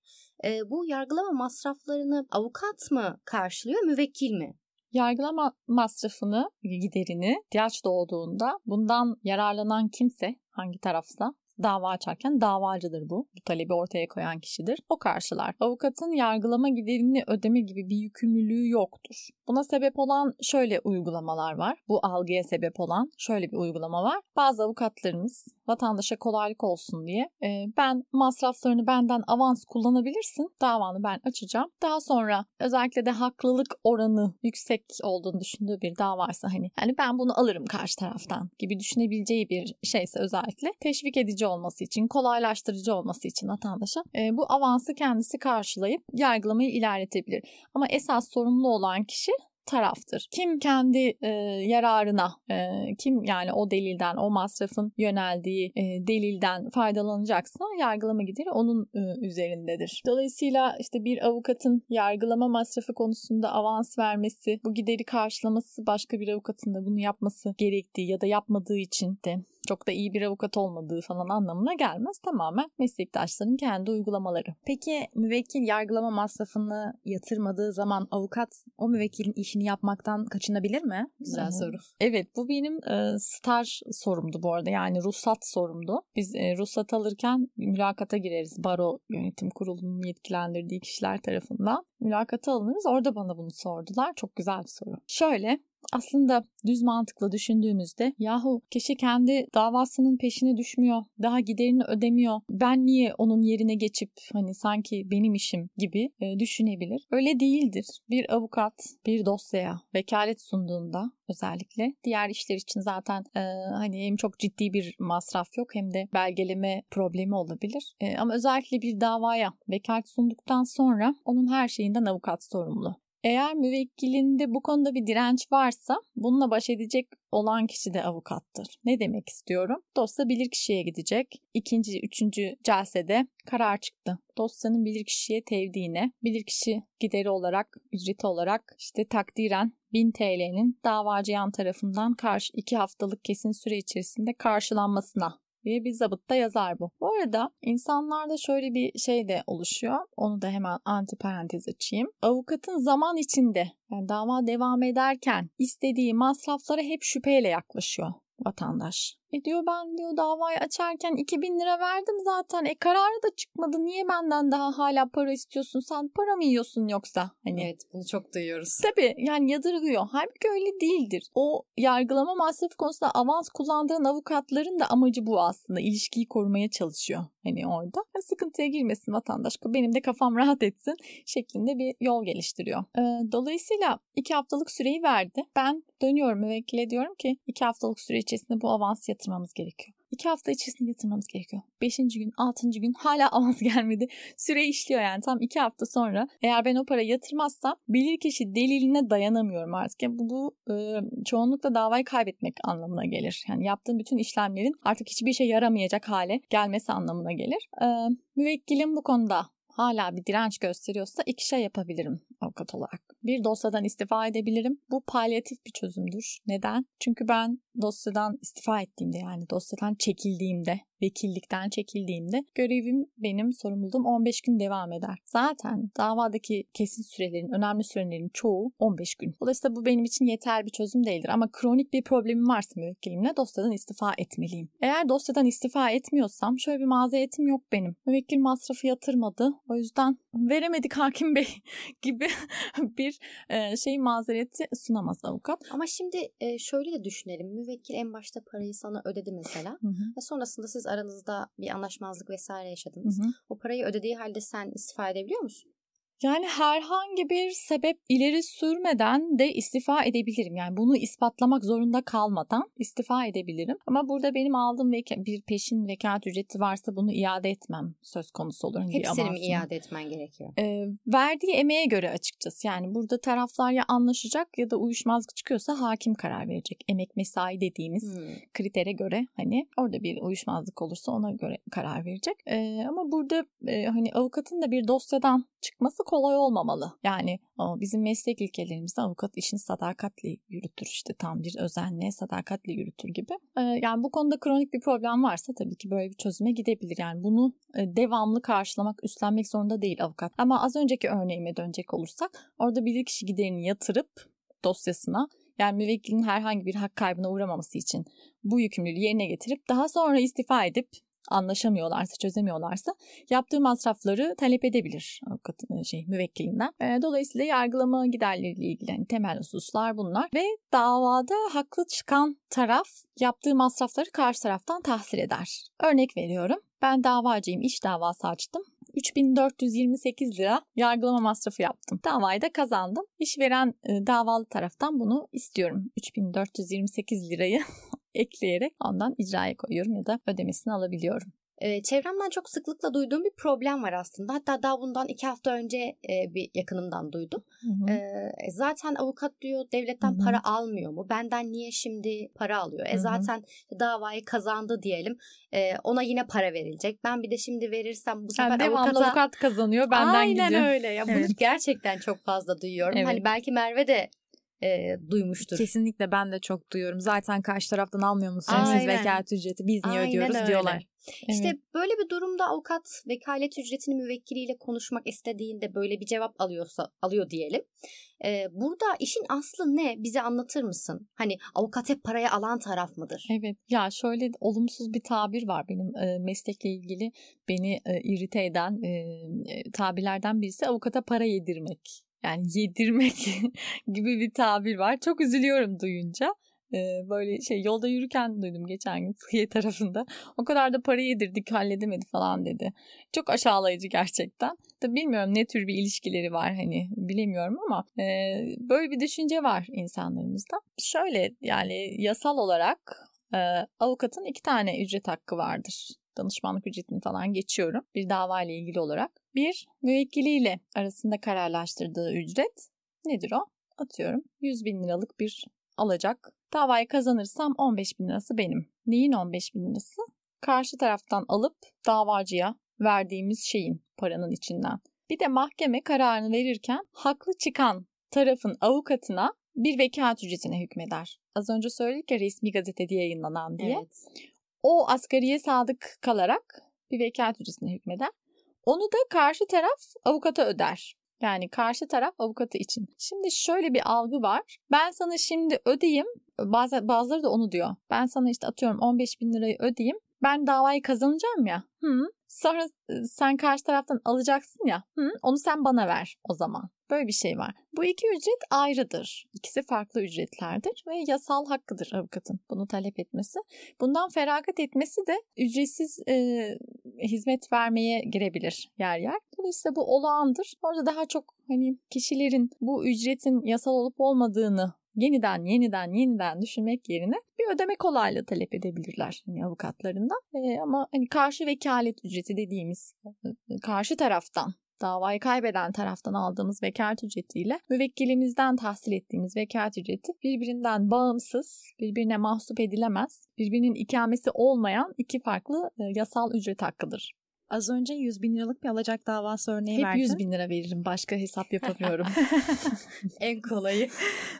[0.44, 4.54] E, bu yargılama masraflarını avukat mı karşılıyor, müvekkil mi?
[4.92, 13.28] Yargılama masrafını, giderini ihtiyaç doğduğunda bundan yararlanan kimse hangi tarafsa dava açarken davacıdır bu.
[13.36, 14.78] Bu talebi ortaya koyan kişidir.
[14.88, 15.54] O karşılar.
[15.60, 19.28] Avukatın yargılama giderini ödeme gibi bir yükümlülüğü yoktur.
[19.48, 21.78] Buna sebep olan şöyle uygulamalar var.
[21.88, 24.20] Bu algıya sebep olan şöyle bir uygulama var.
[24.36, 30.48] Bazı avukatlarımız vatandaşa kolaylık olsun diye e, ben masraflarını benden avans kullanabilirsin.
[30.60, 31.70] Davanı ben açacağım.
[31.82, 37.40] Daha sonra özellikle de haklılık oranı yüksek olduğunu düşündüğü bir davaysa hani yani ben bunu
[37.40, 43.48] alırım karşı taraftan gibi düşünebileceği bir şeyse özellikle teşvik edici olması için, kolaylaştırıcı olması için
[43.48, 47.42] vatandaşa e, bu avansı kendisi karşılayıp yargılamayı ilerletebilir.
[47.74, 49.32] Ama esas sorumlu olan kişi
[49.66, 50.28] taraftır.
[50.30, 51.28] Kim kendi e,
[51.66, 52.56] yararına, e,
[52.98, 60.02] kim yani o delilden, o masrafın yöneldiği e, delilden faydalanacaksa yargılama gideri onun e, üzerindedir.
[60.06, 66.74] Dolayısıyla işte bir avukatın yargılama masrafı konusunda avans vermesi, bu gideri karşılaması başka bir avukatın
[66.74, 69.36] da bunu yapması gerektiği ya da yapmadığı için de
[69.68, 72.18] çok da iyi bir avukat olmadığı falan anlamına gelmez.
[72.24, 74.54] Tamamen meslektaşların kendi uygulamaları.
[74.66, 78.48] Peki müvekkil yargılama masrafını yatırmadığı zaman avukat
[78.78, 81.06] o müvekkilin işini yapmaktan kaçınabilir mi?
[81.20, 81.76] Güzel soru.
[82.00, 86.02] Evet bu benim e, staj sorumdu bu arada yani ruhsat sorumdu.
[86.16, 91.84] Biz e, ruhsat alırken mülakata gireriz baro yönetim kurulunun yetkilendirdiği kişiler tarafından.
[92.00, 94.12] Mülakata alınırız orada bana bunu sordular.
[94.16, 94.96] Çok güzel bir soru.
[95.06, 95.60] Şöyle
[95.92, 102.40] aslında düz mantıkla düşündüğümüzde yahu kişi kendi davasının peşine düşmüyor, daha giderini ödemiyor.
[102.50, 107.06] Ben niye onun yerine geçip hani sanki benim işim gibi e, düşünebilir.
[107.10, 107.86] Öyle değildir.
[108.10, 108.74] Bir avukat
[109.06, 113.40] bir dosyaya vekalet sunduğunda özellikle diğer işler için zaten e,
[113.72, 117.94] hani hem çok ciddi bir masraf yok hem de belgeleme problemi olabilir.
[118.00, 123.03] E, ama özellikle bir davaya vekalet sunduktan sonra onun her şeyinden avukat sorumlu.
[123.24, 128.66] Eğer müvekkilinde bu konuda bir direnç varsa bununla baş edecek olan kişi de avukattır.
[128.84, 129.82] Ne demek istiyorum?
[129.96, 131.42] Dosya bilirkişiye gidecek.
[131.54, 134.18] İkinci, üçüncü celsede karar çıktı.
[134.38, 142.14] Dosyanın bilirkişiye tevdiğine, bilirkişi gideri olarak, ücreti olarak işte takdiren 1000 TL'nin davacı yan tarafından
[142.14, 146.90] karşı 2 haftalık kesin süre içerisinde karşılanmasına diye bir zabıtta yazar bu.
[147.00, 149.98] Bu arada insanlarda şöyle bir şey de oluşuyor.
[150.16, 152.08] Onu da hemen anti parantez açayım.
[152.22, 158.12] Avukatın zaman içinde yani dava devam ederken istediği masraflara hep şüpheyle yaklaşıyor
[158.46, 159.16] vatandaş.
[159.34, 162.64] E diyor ben diyor davayı açarken 2000 lira verdim zaten.
[162.64, 163.84] E kararı da çıkmadı.
[163.84, 165.80] Niye benden daha hala para istiyorsun?
[165.80, 167.30] Sen para mı yiyorsun yoksa?
[167.44, 168.80] Hani Evet bunu çok duyuyoruz.
[168.82, 170.06] Tabii yani yadırgıyor.
[170.12, 171.30] Halbuki öyle değildir.
[171.34, 175.80] O yargılama masrafı konusunda avans kullandıran avukatların da amacı bu aslında.
[175.80, 178.04] İlişkiyi korumaya çalışıyor hani orada.
[178.16, 179.56] Ya sıkıntıya girmesin vatandaş.
[179.66, 182.84] Benim de kafam rahat etsin şeklinde bir yol geliştiriyor.
[182.98, 185.42] Ee, dolayısıyla iki haftalık süreyi verdi.
[185.56, 189.96] Ben dönüyorum müvekkile diyorum ki iki haftalık süre içerisinde bu avans yatırmamız gerekiyor.
[190.10, 191.62] İki hafta içerisinde yatırmamız gerekiyor.
[191.80, 194.06] Beşinci gün, altıncı gün hala avans gelmedi.
[194.36, 196.26] Süre işliyor yani tam iki hafta sonra.
[196.42, 200.02] Eğer ben o para yatırmazsam bilirkişi deliline dayanamıyorum artık.
[200.02, 200.74] Yani bu, bu e,
[201.24, 203.44] çoğunlukla davayı kaybetmek anlamına gelir.
[203.48, 207.68] Yani yaptığım bütün işlemlerin artık hiçbir işe yaramayacak hale gelmesi anlamına gelir.
[207.82, 207.86] E,
[208.36, 212.20] müvekkilim bu konuda hala bir direnç gösteriyorsa iki şey yapabilirim.
[212.40, 213.02] Avukat olarak.
[213.22, 214.80] Bir dosyadan istifa edebilirim.
[214.90, 216.38] Bu palyatif bir çözümdür.
[216.46, 216.86] Neden?
[217.00, 224.60] Çünkü ben dosyadan istifa ettiğimde yani dosyadan çekildiğimde vekillikten çekildiğimde görevim benim sorumluluğum 15 gün
[224.60, 225.18] devam eder.
[225.26, 229.34] Zaten davadaki kesin sürelerin, önemli sürelerin çoğu 15 gün.
[229.40, 231.28] Dolayısıyla bu benim için yeter bir çözüm değildir.
[231.28, 234.68] Ama kronik bir problemim varsa müvekkilimle dosyadan istifa etmeliyim.
[234.80, 237.96] Eğer dosyadan istifa etmiyorsam şöyle bir mazeretim yok benim.
[238.06, 239.52] Müvekkil masrafı yatırmadı.
[239.68, 241.48] O yüzden veremedik hakim bey
[242.02, 242.23] gibi
[242.78, 243.18] bir
[243.76, 245.62] şey mazereti sunamaz avukat.
[245.70, 246.18] Ama şimdi
[246.58, 247.54] şöyle de düşünelim.
[247.54, 249.70] Müvekkil en başta parayı sana ödedi mesela.
[249.70, 250.04] Hı hı.
[250.16, 253.18] Ve sonrasında siz aranızda bir anlaşmazlık vesaire yaşadınız.
[253.18, 253.28] Hı hı.
[253.48, 255.73] O parayı ödediği halde sen istifa edebiliyor musun?
[256.22, 260.56] Yani herhangi bir sebep ileri sürmeden de istifa edebilirim.
[260.56, 263.76] Yani bunu ispatlamak zorunda kalmadan istifa edebilirim.
[263.86, 268.68] Ama burada benim aldığım veka- bir peşin vekalet ücreti varsa bunu iade etmem söz konusu
[268.68, 268.80] olur.
[268.80, 270.52] Hani Hepsini mi iade etmen gerekiyor?
[270.58, 272.66] Ee, verdiği emeğe göre açıkçası.
[272.66, 276.84] Yani burada taraflar ya anlaşacak ya da uyuşmazlık çıkıyorsa hakim karar verecek.
[276.88, 278.28] Emek mesai dediğimiz hmm.
[278.54, 282.34] kritere göre hani orada bir uyuşmazlık olursa ona göre karar verecek.
[282.46, 286.92] Ee, ama burada e, hani avukatın da bir dosyadan çıkması kolay olmamalı.
[287.04, 293.32] Yani bizim meslek ilkelerimizde avukat işini sadakatli yürütür işte tam bir özenle sadakatli yürütür gibi.
[293.56, 296.96] Ee, yani bu konuda kronik bir problem varsa tabii ki böyle bir çözüme gidebilir.
[296.98, 300.32] Yani bunu e, devamlı karşılamak, üstlenmek zorunda değil avukat.
[300.38, 304.10] Ama az önceki örneğime dönecek olursak orada bir kişi giderini yatırıp
[304.64, 308.04] dosyasına yani müvekkilin herhangi bir hak kaybına uğramaması için
[308.44, 310.88] bu yükümlülüğü yerine getirip daha sonra istifa edip
[311.28, 312.94] anlaşamıyorlarsa, çözemiyorlarsa
[313.30, 316.72] yaptığı masrafları talep edebilir avukatın e, şey müvekkilinden.
[316.80, 322.88] E, dolayısıyla yargılama giderleriyle ilgili yani temel hususlar bunlar ve davada haklı çıkan taraf
[323.20, 325.66] yaptığı masrafları karşı taraftan tahsil eder.
[325.80, 326.58] Örnek veriyorum.
[326.82, 328.62] Ben davacıyım, iş davası açtım.
[328.94, 332.00] 3428 lira yargılama masrafı yaptım.
[332.04, 333.04] Davayı da kazandım.
[333.18, 335.90] İşveren e, davalı taraftan bunu istiyorum.
[335.96, 337.60] 3428 lirayı
[338.14, 341.32] ekleyerek ondan icraya koyuyorum ya da ödemesini alabiliyorum.
[341.58, 344.34] E, çevremden çok sıklıkla duyduğum bir problem var aslında.
[344.34, 347.44] Hatta daha bundan iki hafta önce e, bir yakınımdan duydum.
[347.60, 347.96] Hı hı.
[347.96, 350.24] E, zaten avukat diyor devletten hı hı.
[350.24, 351.06] para almıyor mu?
[351.10, 352.86] Benden niye şimdi para alıyor?
[352.86, 353.00] E hı hı.
[353.00, 353.44] zaten
[353.80, 355.18] davayı kazandı diyelim.
[355.54, 357.04] E, ona yine para verilecek.
[357.04, 359.06] Ben bir de şimdi verirsem bu sefer yani avukata...
[359.06, 360.66] avukat kazanıyor benden Aynen gidiyor.
[360.66, 360.88] öyle.
[360.88, 361.28] Ya, evet.
[361.28, 362.96] Bunu gerçekten çok fazla duyuyorum.
[362.96, 363.08] Evet.
[363.08, 364.10] Hani belki Merve de
[364.64, 365.56] e, duymuştur.
[365.56, 367.00] Kesinlikle ben de çok duyuyorum.
[367.00, 370.46] Zaten karşı taraftan almıyor musunuz siz vekalet ücreti biz niye Aynen ödüyoruz öyle.
[370.46, 370.86] diyorlar.
[371.08, 371.28] Evet.
[371.28, 377.30] İşte böyle bir durumda avukat vekalet ücretini müvekkiliyle konuşmak istediğinde böyle bir cevap alıyorsa alıyor
[377.30, 377.62] diyelim.
[378.24, 379.94] Ee, burada işin aslı ne?
[379.98, 381.08] Bize anlatır mısın?
[381.14, 383.28] Hani avukat hep parayı alan taraf mıdır?
[383.30, 383.56] Evet.
[383.68, 387.12] Ya şöyle olumsuz bir tabir var benim e, meslekle ilgili
[387.48, 393.16] beni e, irite eden e tabirlerden birisi avukata para yedirmek yani yedirmek
[393.92, 394.98] gibi bir tabir var.
[395.00, 396.34] Çok üzülüyorum duyunca.
[396.74, 400.06] Ee, böyle şey yolda yürürken duydum geçen gün Sıhhiye tarafında.
[400.36, 402.72] O kadar da para yedirdik halledemedi falan dedi.
[403.12, 404.56] Çok aşağılayıcı gerçekten.
[404.80, 408.04] Tabii bilmiyorum ne tür bir ilişkileri var hani bilemiyorum ama e,
[408.58, 410.56] böyle bir düşünce var insanlarımızda.
[410.78, 412.96] Şöyle yani yasal olarak
[413.34, 413.38] e,
[413.78, 419.10] avukatın iki tane ücret hakkı vardır danışmanlık ücretini falan geçiyorum bir dava ile ilgili olarak.
[419.34, 422.68] Bir, müvekkiliyle arasında kararlaştırdığı ücret
[423.06, 423.46] nedir o?
[423.78, 425.44] Atıyorum 100 bin liralık bir
[425.76, 426.32] alacak.
[426.52, 428.68] Davayı kazanırsam 15 bin lirası benim.
[428.86, 430.02] Neyin 15 bin lirası?
[430.40, 434.80] Karşı taraftan alıp davacıya verdiğimiz şeyin paranın içinden.
[435.10, 441.20] Bir de mahkeme kararını verirken haklı çıkan tarafın avukatına bir vekalet ücretine hükmeder.
[441.34, 443.76] Az önce söyledik ya resmi gazetede yayınlanan diye.
[443.76, 444.06] Evet.
[444.64, 448.10] O asgariye sadık kalarak bir vekalet ücretine hükmeder.
[448.64, 450.96] Onu da karşı taraf avukata öder.
[451.22, 452.86] Yani karşı taraf avukatı için.
[452.98, 454.56] Şimdi şöyle bir algı var.
[454.70, 456.06] Ben sana şimdi ödeyeyim.
[456.40, 457.76] Bazı, bazıları da onu diyor.
[457.90, 459.96] Ben sana işte atıyorum 15 bin lirayı ödeyeyim.
[460.22, 461.62] Ben davayı kazanacağım ya.
[461.80, 462.06] Hı.
[462.34, 462.68] Sonra
[463.04, 464.82] sen karşı taraftan alacaksın ya.
[464.98, 465.10] Hı.
[465.22, 466.70] Onu sen bana ver o zaman.
[466.90, 467.54] Böyle bir şey var.
[467.76, 469.26] Bu iki ücret ayrıdır.
[469.32, 473.38] İkisi farklı ücretlerdir ve yasal hakkıdır avukatın bunu talep etmesi.
[473.80, 476.46] Bundan feragat etmesi de ücretsiz e,
[477.02, 479.18] hizmet vermeye girebilir yer yer.
[479.38, 480.54] Dolayısıyla bu olağandır.
[480.62, 487.16] Orada daha çok hani kişilerin bu ücretin yasal olup olmadığını yeniden yeniden yeniden düşünmek yerine
[487.38, 490.20] bir ödeme kolaylığı talep edebilirler hani avukatlarından.
[490.34, 492.94] E, ama hani karşı vekalet ücreti dediğimiz
[493.62, 501.64] karşı taraftan davayı kaybeden taraftan aldığımız vekalet ücretiyle müvekkilimizden tahsil ettiğimiz vekalet ücreti birbirinden bağımsız,
[501.80, 507.12] birbirine mahsup edilemez, birbirinin ikamesi olmayan iki farklı e, yasal ücret hakkıdır.
[507.50, 510.00] Az önce 100 bin liralık bir alacak davası örneği Hep verdin.
[510.00, 510.84] 100 bin lira veririm.
[510.84, 512.06] Başka hesap yapamıyorum.
[513.20, 513.88] en kolayı.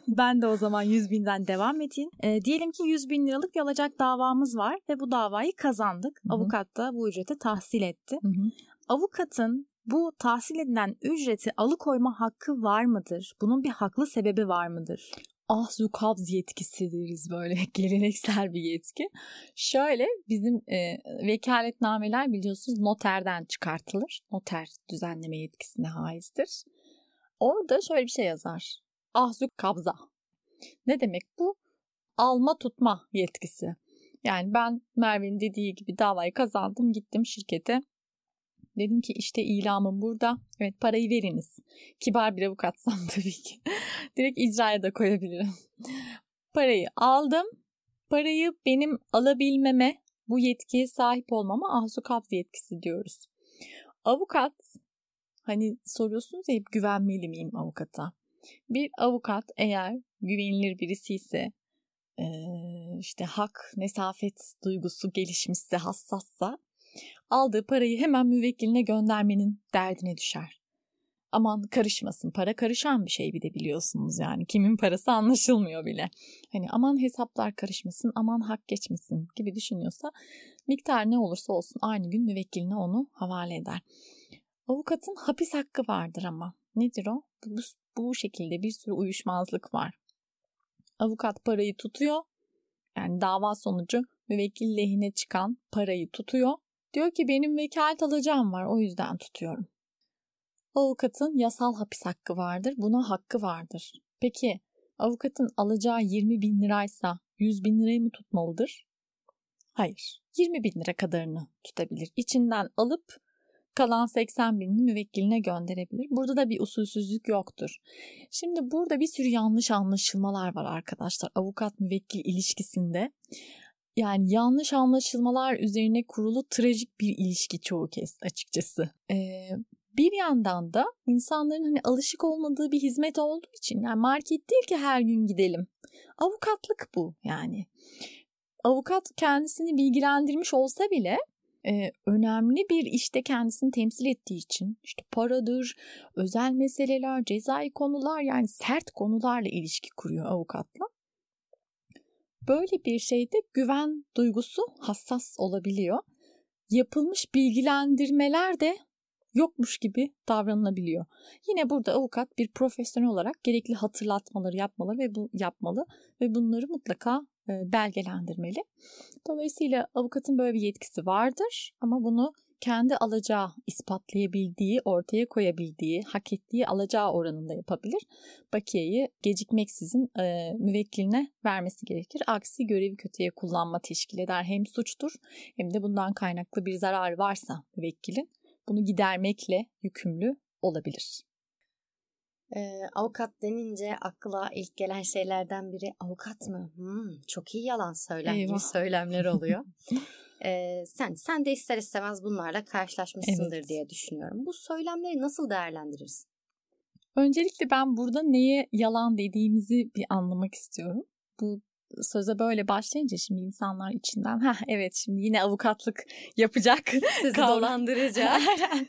[0.08, 2.10] Ben de o zaman 100 binden devam edeyim.
[2.22, 6.20] E, diyelim ki 100 bin liralık bir alacak davamız var ve bu davayı kazandık.
[6.22, 6.34] Hı hı.
[6.34, 8.18] Avukat da bu ücreti tahsil etti.
[8.22, 8.50] Hı hı.
[8.88, 13.32] Avukatın bu tahsil edilen ücreti alıkoyma hakkı var mıdır?
[13.40, 15.10] Bunun bir haklı sebebi var mıdır?
[15.48, 19.09] Ahzu kabz yetkisi deriz böyle geleneksel bir yetki.
[19.54, 24.20] Şöyle bizim e, vekaletnameler biliyorsunuz noterden çıkartılır.
[24.33, 26.64] Noter düzenleme yetkisine haizdir.
[27.40, 28.76] Orada şöyle bir şey yazar.
[29.14, 29.94] Ahzu kabza.
[30.87, 31.57] Ne demek bu?
[32.16, 33.76] Alma tutma yetkisi.
[34.24, 37.80] Yani ben Merve'nin dediği gibi davayı kazandım gittim şirkete.
[38.78, 40.38] Dedim ki işte ilamım burada.
[40.60, 41.58] Evet parayı veriniz.
[42.00, 43.54] Kibar bir avukatsam tabii ki.
[44.16, 45.54] Direkt icraya da koyabilirim.
[46.52, 47.46] Parayı aldım.
[48.10, 53.26] Parayı benim alabilmeme, bu yetkiye sahip olmama ahzu kabz yetkisi diyoruz.
[54.04, 54.52] Avukat,
[55.42, 58.12] hani soruyorsunuz ya hep güvenmeli miyim avukata?
[58.70, 61.52] Bir avukat eğer güvenilir birisi ise,
[62.98, 66.58] işte hak, nesafet duygusu gelişmişse, hassassa
[67.30, 70.61] aldığı parayı hemen müvekkiline göndermenin derdine düşer.
[71.33, 76.11] Aman karışmasın para karışan bir şey bir de biliyorsunuz yani kimin parası anlaşılmıyor bile.
[76.52, 80.11] Hani aman hesaplar karışmasın aman hak geçmesin gibi düşünüyorsa
[80.66, 83.80] miktar ne olursa olsun aynı gün müvekkiline onu havale eder.
[84.68, 87.22] Avukatın hapis hakkı vardır ama nedir o?
[87.46, 87.57] Bu,
[87.96, 89.94] bu şekilde bir sürü uyuşmazlık var.
[90.98, 92.22] Avukat parayı tutuyor
[92.96, 96.52] yani dava sonucu müvekkil lehine çıkan parayı tutuyor
[96.94, 99.66] Diyor ki benim vekalet alacağım var o yüzden tutuyorum.
[100.74, 102.74] Avukatın yasal hapis hakkı vardır.
[102.76, 103.92] Buna hakkı vardır.
[104.20, 104.61] Peki
[104.98, 108.87] avukatın alacağı 20 bin liraysa 100 bin lirayı mı tutmalıdır?
[109.72, 110.22] Hayır.
[110.38, 112.11] 20 bin lira kadarını tutabilir.
[112.16, 113.04] İçinden alıp
[113.74, 116.07] kalan 80 binini müvekkiline gönderebilir.
[116.11, 117.76] Burada da bir usulsüzlük yoktur.
[118.30, 123.12] Şimdi burada bir sürü yanlış anlaşılmalar var arkadaşlar avukat müvekkil ilişkisinde
[123.96, 128.90] yani yanlış anlaşılmalar üzerine kurulu trajik bir ilişki çoğu kez açıkçası.
[129.11, 129.48] Ee,
[129.96, 134.76] bir yandan da insanların hani alışık olmadığı bir hizmet olduğu için yani market değil ki
[134.76, 135.66] her gün gidelim.
[136.18, 137.66] Avukatlık bu yani.
[138.64, 141.16] Avukat kendisini bilgilendirmiş olsa bile
[141.66, 145.76] e, önemli bir işte kendisini temsil ettiği için işte paradır,
[146.16, 150.87] özel meseleler, cezai konular yani sert konularla ilişki kuruyor avukatla.
[152.48, 155.98] Böyle bir şeyde güven duygusu hassas olabiliyor.
[156.70, 158.76] Yapılmış bilgilendirmeler de
[159.35, 161.04] yokmuş gibi davranılabiliyor.
[161.48, 165.87] Yine burada avukat bir profesyonel olarak gerekli hatırlatmaları yapmalı ve bu yapmalı
[166.20, 168.64] ve bunları mutlaka e, belgelendirmeli.
[169.28, 172.33] Dolayısıyla avukatın böyle bir yetkisi vardır ama bunu
[172.64, 178.03] kendi alacağı ispatlayabildiği, ortaya koyabildiği, hak ettiği alacağı oranında yapabilir.
[178.53, 182.22] Bakiyeyi gecikmeksizin e, müvekkiline vermesi gerekir.
[182.27, 184.44] Aksi görevi kötüye kullanma teşkil eder.
[184.44, 185.14] Hem suçtur
[185.57, 188.31] hem de bundan kaynaklı bir zarar varsa müvekkilin
[188.68, 191.24] bunu gidermekle yükümlü olabilir.
[192.57, 196.72] Ee, avukat denince akla ilk gelen şeylerden biri avukat mı?
[196.74, 199.64] Hmm, çok iyi yalan söylen gibi söylemler oluyor.
[200.44, 203.68] ee, sen sen de ister istemez bunlarla karşılaşmışsındır evet.
[203.68, 204.46] diye düşünüyorum.
[204.46, 206.30] Bu söylemleri nasıl değerlendirirsin?
[207.16, 211.02] Öncelikle ben burada neye yalan dediğimizi bir anlamak istiyorum.
[211.40, 211.61] Bu
[212.02, 216.04] söze böyle başlayınca şimdi insanlar içinden ha evet şimdi yine avukatlık
[216.37, 216.80] yapacak.
[217.22, 218.40] Sizi dolandıracak.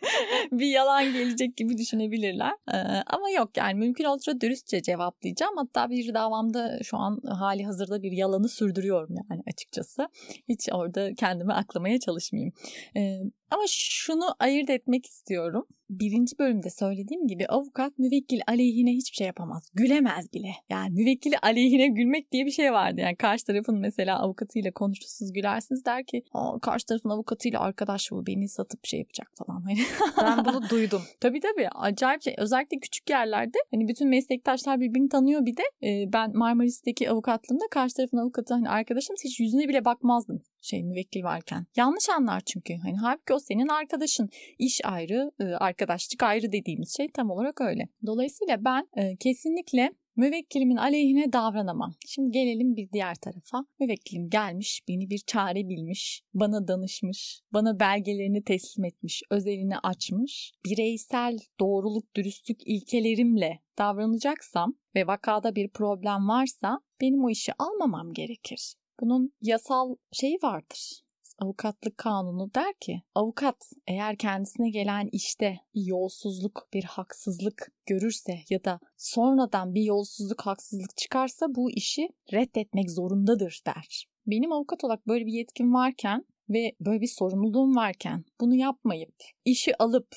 [0.52, 2.54] bir yalan gelecek gibi düşünebilirler.
[2.74, 5.58] Ee, ama yok yani mümkün olduğunca dürüstçe cevaplayacağım.
[5.58, 10.08] Hatta bir davamda şu an hali hazırda bir yalanı sürdürüyorum yani açıkçası.
[10.50, 12.54] Hiç orada kendimi aklamaya çalışmayayım.
[12.98, 15.68] Ee, ama şunu ayırt etmek istiyorum.
[15.90, 19.70] Birinci bölümde söylediğim gibi avukat müvekkil aleyhine hiçbir şey yapamaz.
[19.74, 20.52] Gülemez bile.
[20.70, 23.02] Yani müvekkili aleyhine gülmek diye bir şey vardı.
[23.02, 26.24] Yani karşı tarafın mesela avukatıyla konuşursunuz gülersiniz der ki
[26.62, 29.66] karşı tarafın avukatıyla arkadaş bu beni satıp şey yapacak falan.
[30.22, 31.02] Ben bunu duydum.
[31.20, 32.36] tabii tabii acayip şey.
[32.38, 35.64] Özellikle küçük yerlerde hani bütün meslektaşlar birbirini tanıyor bir de.
[35.84, 41.24] Ee, ben Marmaris'teki avukatlığımda karşı tarafın avukatı hani arkadaşım hiç yüzüne bile bakmazdım şey müvekkil
[41.24, 41.66] varken.
[41.76, 42.76] Yanlış anlar çünkü.
[42.76, 44.30] Hani halbuki o senin arkadaşın.
[44.60, 47.88] İş ayrı, arkadaşlık ayrı dediğimiz şey tam olarak öyle.
[48.06, 48.88] Dolayısıyla ben
[49.20, 51.96] kesinlikle müvekkilimin aleyhine davranamam.
[52.08, 53.66] Şimdi gelelim bir diğer tarafa.
[53.80, 60.54] Müvekkilim gelmiş, beni bir çare bilmiş, bana danışmış, bana belgelerini teslim etmiş, özelini açmış.
[60.66, 68.76] Bireysel doğruluk, dürüstlük ilkelerimle davranacaksam ve vakada bir problem varsa benim o işi almamam gerekir.
[69.00, 71.02] Bunun yasal şeyi vardır.
[71.40, 78.64] avukatlık kanunu der ki avukat eğer kendisine gelen işte bir yolsuzluk, bir haksızlık görürse ya
[78.64, 84.08] da sonradan bir yolsuzluk, haksızlık çıkarsa bu işi reddetmek zorundadır der.
[84.28, 89.78] Benim avukat olarak böyle bir yetkim varken ve böyle bir sorumluluğum varken bunu yapmayıp işi
[89.78, 90.08] alıp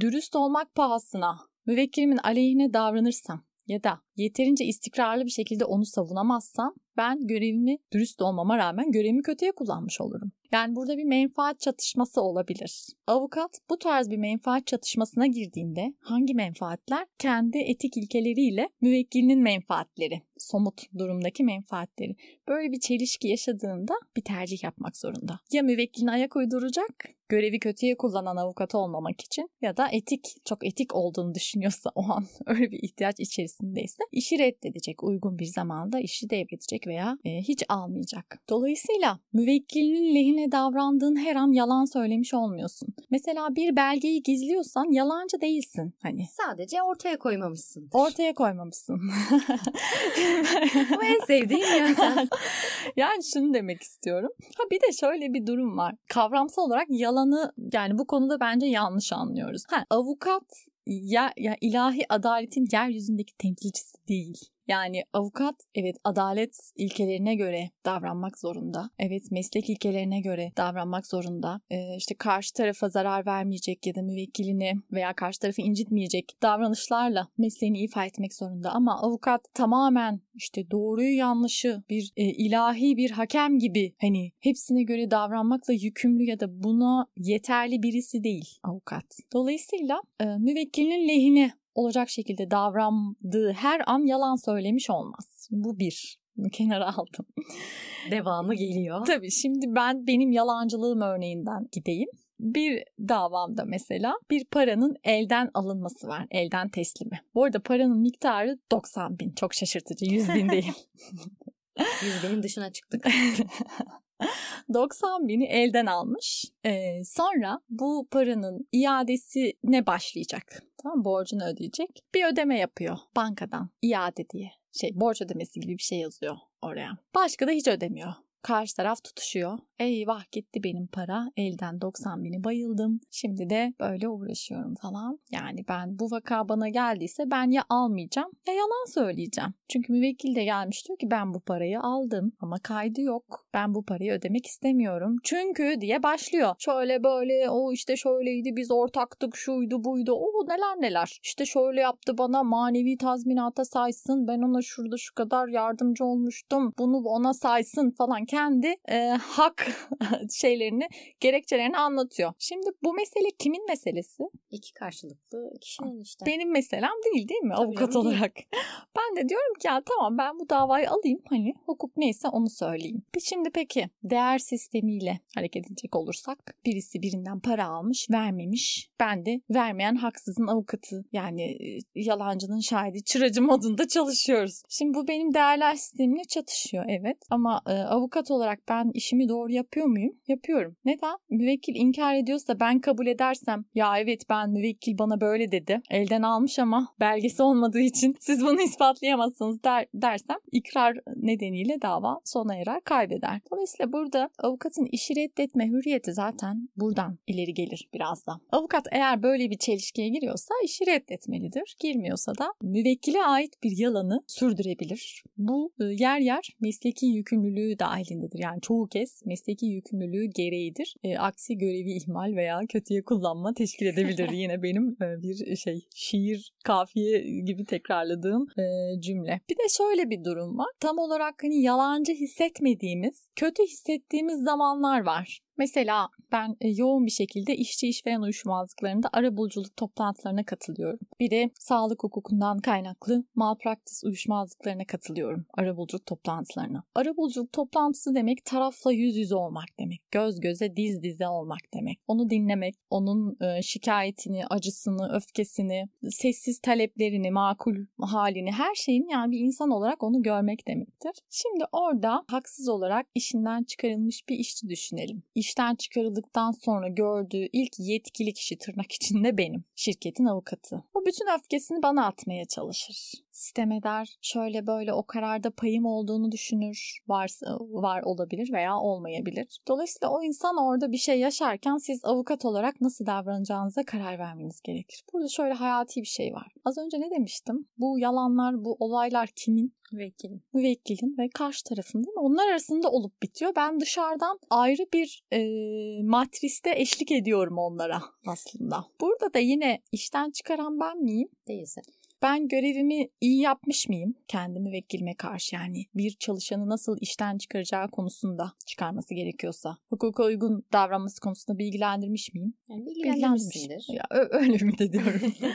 [0.00, 7.26] dürüst olmak pahasına müvekkilimin aleyhine davranırsam ya da yeterince istikrarlı bir şekilde onu savunamazsam ben
[7.26, 10.32] görevimi dürüst olmama rağmen görevimi kötüye kullanmış olurum.
[10.52, 12.86] Yani burada bir menfaat çatışması olabilir.
[13.06, 17.06] Avukat bu tarz bir menfaat çatışmasına girdiğinde hangi menfaatler?
[17.18, 22.16] Kendi etik ilkeleriyle müvekkilinin menfaatleri, somut durumdaki menfaatleri.
[22.48, 25.40] Böyle bir çelişki yaşadığında bir tercih yapmak zorunda.
[25.52, 30.94] Ya müvekkiline ayak uyduracak, görevi kötüye kullanan avukat olmamak için ya da etik, çok etik
[30.94, 35.04] olduğunu düşünüyorsa o an öyle bir ihtiyaç içerisindeyse işi reddedecek.
[35.04, 38.42] Uygun bir zamanda işi devredecek veya e, hiç almayacak.
[38.48, 42.88] Dolayısıyla müvekkilinin lehine davrandığın her an yalan söylemiş olmuyorsun.
[43.10, 45.94] Mesela bir belgeyi gizliyorsan yalancı değilsin.
[46.02, 47.88] Hani Sadece ortaya koymamışsın.
[47.92, 49.00] ortaya koymamışsın.
[50.96, 52.28] Bu en sevdiğim yöntem.
[52.96, 54.30] yani şunu demek istiyorum.
[54.56, 55.94] Ha bir de şöyle bir durum var.
[56.08, 59.62] Kavramsal olarak yalanı yani bu konuda bence yanlış anlıyoruz.
[59.68, 64.40] Ha avukat ya, ya ilahi adaletin yeryüzündeki temsilcisi değil.
[64.68, 68.90] Yani avukat evet adalet ilkelerine göre davranmak zorunda.
[68.98, 71.60] Evet meslek ilkelerine göre davranmak zorunda.
[71.70, 77.78] Ee, işte karşı tarafa zarar vermeyecek ya da müvekkilini veya karşı tarafı incitmeyecek davranışlarla mesleğini
[77.78, 78.70] ifa etmek zorunda.
[78.70, 85.10] Ama avukat tamamen işte doğruyu yanlışı bir e, ilahi bir hakem gibi hani hepsine göre
[85.10, 89.04] davranmakla yükümlü ya da buna yeterli birisi değil avukat.
[89.32, 95.48] Dolayısıyla e, müvekkilinin lehine olacak şekilde davrandığı her an yalan söylemiş olmaz.
[95.50, 96.18] Bu bir.
[96.52, 97.26] Kenara aldım.
[98.10, 99.06] Devamı geliyor.
[99.06, 102.08] Tabii şimdi ben benim yalancılığım örneğinden gideyim.
[102.40, 106.26] Bir davamda mesela bir paranın elden alınması var.
[106.30, 107.20] Elden teslimi.
[107.34, 109.32] Bu arada paranın miktarı 90 bin.
[109.32, 110.04] Çok şaşırtıcı.
[110.04, 110.72] 100 bin değil.
[112.04, 113.06] 100 binin dışına çıktık.
[114.74, 116.44] 90 bini elden almış.
[116.64, 120.62] Ee, sonra bu paranın iadesine başlayacak.
[120.82, 121.90] Tamam borcunu ödeyecek.
[122.14, 124.50] Bir ödeme yapıyor bankadan iade diye.
[124.72, 126.98] Şey borç ödemesi gibi bir şey yazıyor oraya.
[127.14, 128.12] Başka da hiç ödemiyor.
[128.42, 129.58] Karşı taraf tutuşuyor.
[129.78, 131.30] Eyvah gitti benim para.
[131.36, 133.00] Elden 90 bini bayıldım.
[133.10, 135.18] Şimdi de böyle uğraşıyorum falan.
[135.30, 139.54] Yani ben bu vaka bana geldiyse ben ya almayacağım ya yalan söyleyeceğim.
[139.68, 143.46] Çünkü müvekkil de gelmiş diyor ki ben bu parayı aldım ama kaydı yok.
[143.54, 145.16] Ben bu parayı ödemek istemiyorum.
[145.24, 146.54] Çünkü diye başlıyor.
[146.58, 150.12] Şöyle böyle o işte şöyleydi biz ortaktık şuydu buydu.
[150.12, 151.18] O neler neler.
[151.22, 154.28] İşte şöyle yaptı bana manevi tazminata saysın.
[154.28, 156.72] Ben ona şurada şu kadar yardımcı olmuştum.
[156.78, 158.24] Bunu ona saysın falan.
[158.26, 159.66] Kendi e, hak
[160.32, 160.88] şeylerini,
[161.20, 162.32] gerekçelerini anlatıyor.
[162.38, 164.22] Şimdi bu mesele kimin meselesi?
[164.50, 166.26] İki karşılıklı kişinin işte.
[166.26, 168.04] Benim meselem değil değil mi Tabii avukat değil.
[168.06, 168.32] olarak?
[168.96, 173.02] Ben de diyorum ki ya tamam ben bu davayı alayım hani hukuk neyse onu söyleyeyim.
[173.24, 178.90] Şimdi peki değer sistemiyle hareket edecek olursak birisi birinden para almış vermemiş.
[179.00, 181.56] Ben de vermeyen haksızın avukatı yani
[181.94, 184.62] yalancının şahidi çıracı modunda çalışıyoruz.
[184.68, 189.86] Şimdi bu benim değerler sistemimle çatışıyor evet ama e, avukat olarak ben işimi doğru yapıyor
[189.86, 190.12] muyum?
[190.28, 190.76] Yapıyorum.
[190.84, 191.16] Neden?
[191.30, 195.80] Müvekkil inkar ediyorsa ben kabul edersem ya evet ben müvekkil bana böyle dedi.
[195.90, 202.56] Elden almış ama belgesi olmadığı için siz bunu ispatlayamazsınız der, dersem ikrar nedeniyle dava sona
[202.56, 203.40] erer kaybeder.
[203.52, 208.32] Dolayısıyla burada avukatın işi reddetme hürriyeti zaten buradan ileri gelir biraz da.
[208.52, 211.76] Avukat eğer böyle bir çelişkiye giriyorsa işi reddetmelidir.
[211.80, 215.24] Girmiyorsa da müvekkile ait bir yalanı sürdürebilir.
[215.36, 218.38] Bu e, yer yer mesleki yükümlülüğü dahilindedir.
[218.38, 220.94] Yani çoğu kez mesleki yükümlülüğü gereğidir.
[221.04, 224.30] E, aksi görevi ihmal veya kötüye kullanma teşkil edebilir.
[224.32, 229.40] Yine benim e, bir şey şiir kafiye gibi tekrarladığım e, cümle.
[229.50, 230.70] Bir de şöyle bir durum var.
[230.80, 235.40] Tam olarak hani yalancı hissetmediğimiz, kötü hissettiğimiz zamanlar var.
[235.58, 240.98] Mesela ben e, yoğun bir şekilde işçi işveren uyuşmazlıklarında arabuluculuk toplantılarına katılıyorum.
[241.20, 246.84] Bir de sağlık hukukundan kaynaklı malpraktis uyuşmazlıklarına katılıyorum arabuluculuk toplantılarına.
[246.94, 250.10] Arabuluculuk toplantısı demek tarafla yüz yüze olmak demek.
[250.10, 252.00] Göz göze diz dize olmak demek.
[252.06, 259.38] Onu dinlemek, onun e, şikayetini, acısını, öfkesini, sessiz taleplerini, makul halini, her şeyin yani bir
[259.38, 261.12] insan olarak onu görmek demektir.
[261.30, 265.22] Şimdi orada haksız olarak işinden çıkarılmış bir işçi düşünelim.
[265.46, 269.64] İşten çıkarıldıktan sonra gördüğü ilk yetkili kişi tırnak içinde benim.
[269.74, 270.84] Şirketin avukatı.
[270.94, 273.12] O bütün öfkesini bana atmaya çalışır.
[273.32, 276.98] Sistem eder, şöyle böyle o kararda payım olduğunu düşünür.
[277.08, 279.58] Varsa var olabilir veya olmayabilir.
[279.68, 285.02] Dolayısıyla o insan orada bir şey yaşarken siz avukat olarak nasıl davranacağınıza karar vermeniz gerekir.
[285.12, 286.52] Burada şöyle hayati bir şey var.
[286.64, 287.68] Az önce ne demiştim?
[287.78, 289.76] Bu yalanlar, bu olaylar kimin?
[289.92, 290.42] Müvekkilin.
[290.52, 293.52] Müvekkilin ve karşı tarafında onlar arasında olup bitiyor.
[293.56, 295.40] Ben dışarıdan ayrı bir e,
[296.02, 298.84] matriste eşlik ediyorum onlara aslında.
[299.00, 301.28] Burada da yine işten çıkaran ben miyim?
[301.48, 301.82] Değilsin.
[302.22, 308.52] Ben görevimi iyi yapmış mıyım kendi müvekkilime karşı yani bir çalışanı nasıl işten çıkaracağı konusunda
[308.66, 312.54] çıkarması gerekiyorsa hukuka uygun davranması konusunda bilgilendirmiş miyim?
[312.68, 313.86] Yani bilgilendirmişsindir.
[313.88, 315.20] Ya, öyle ümit ediyorum.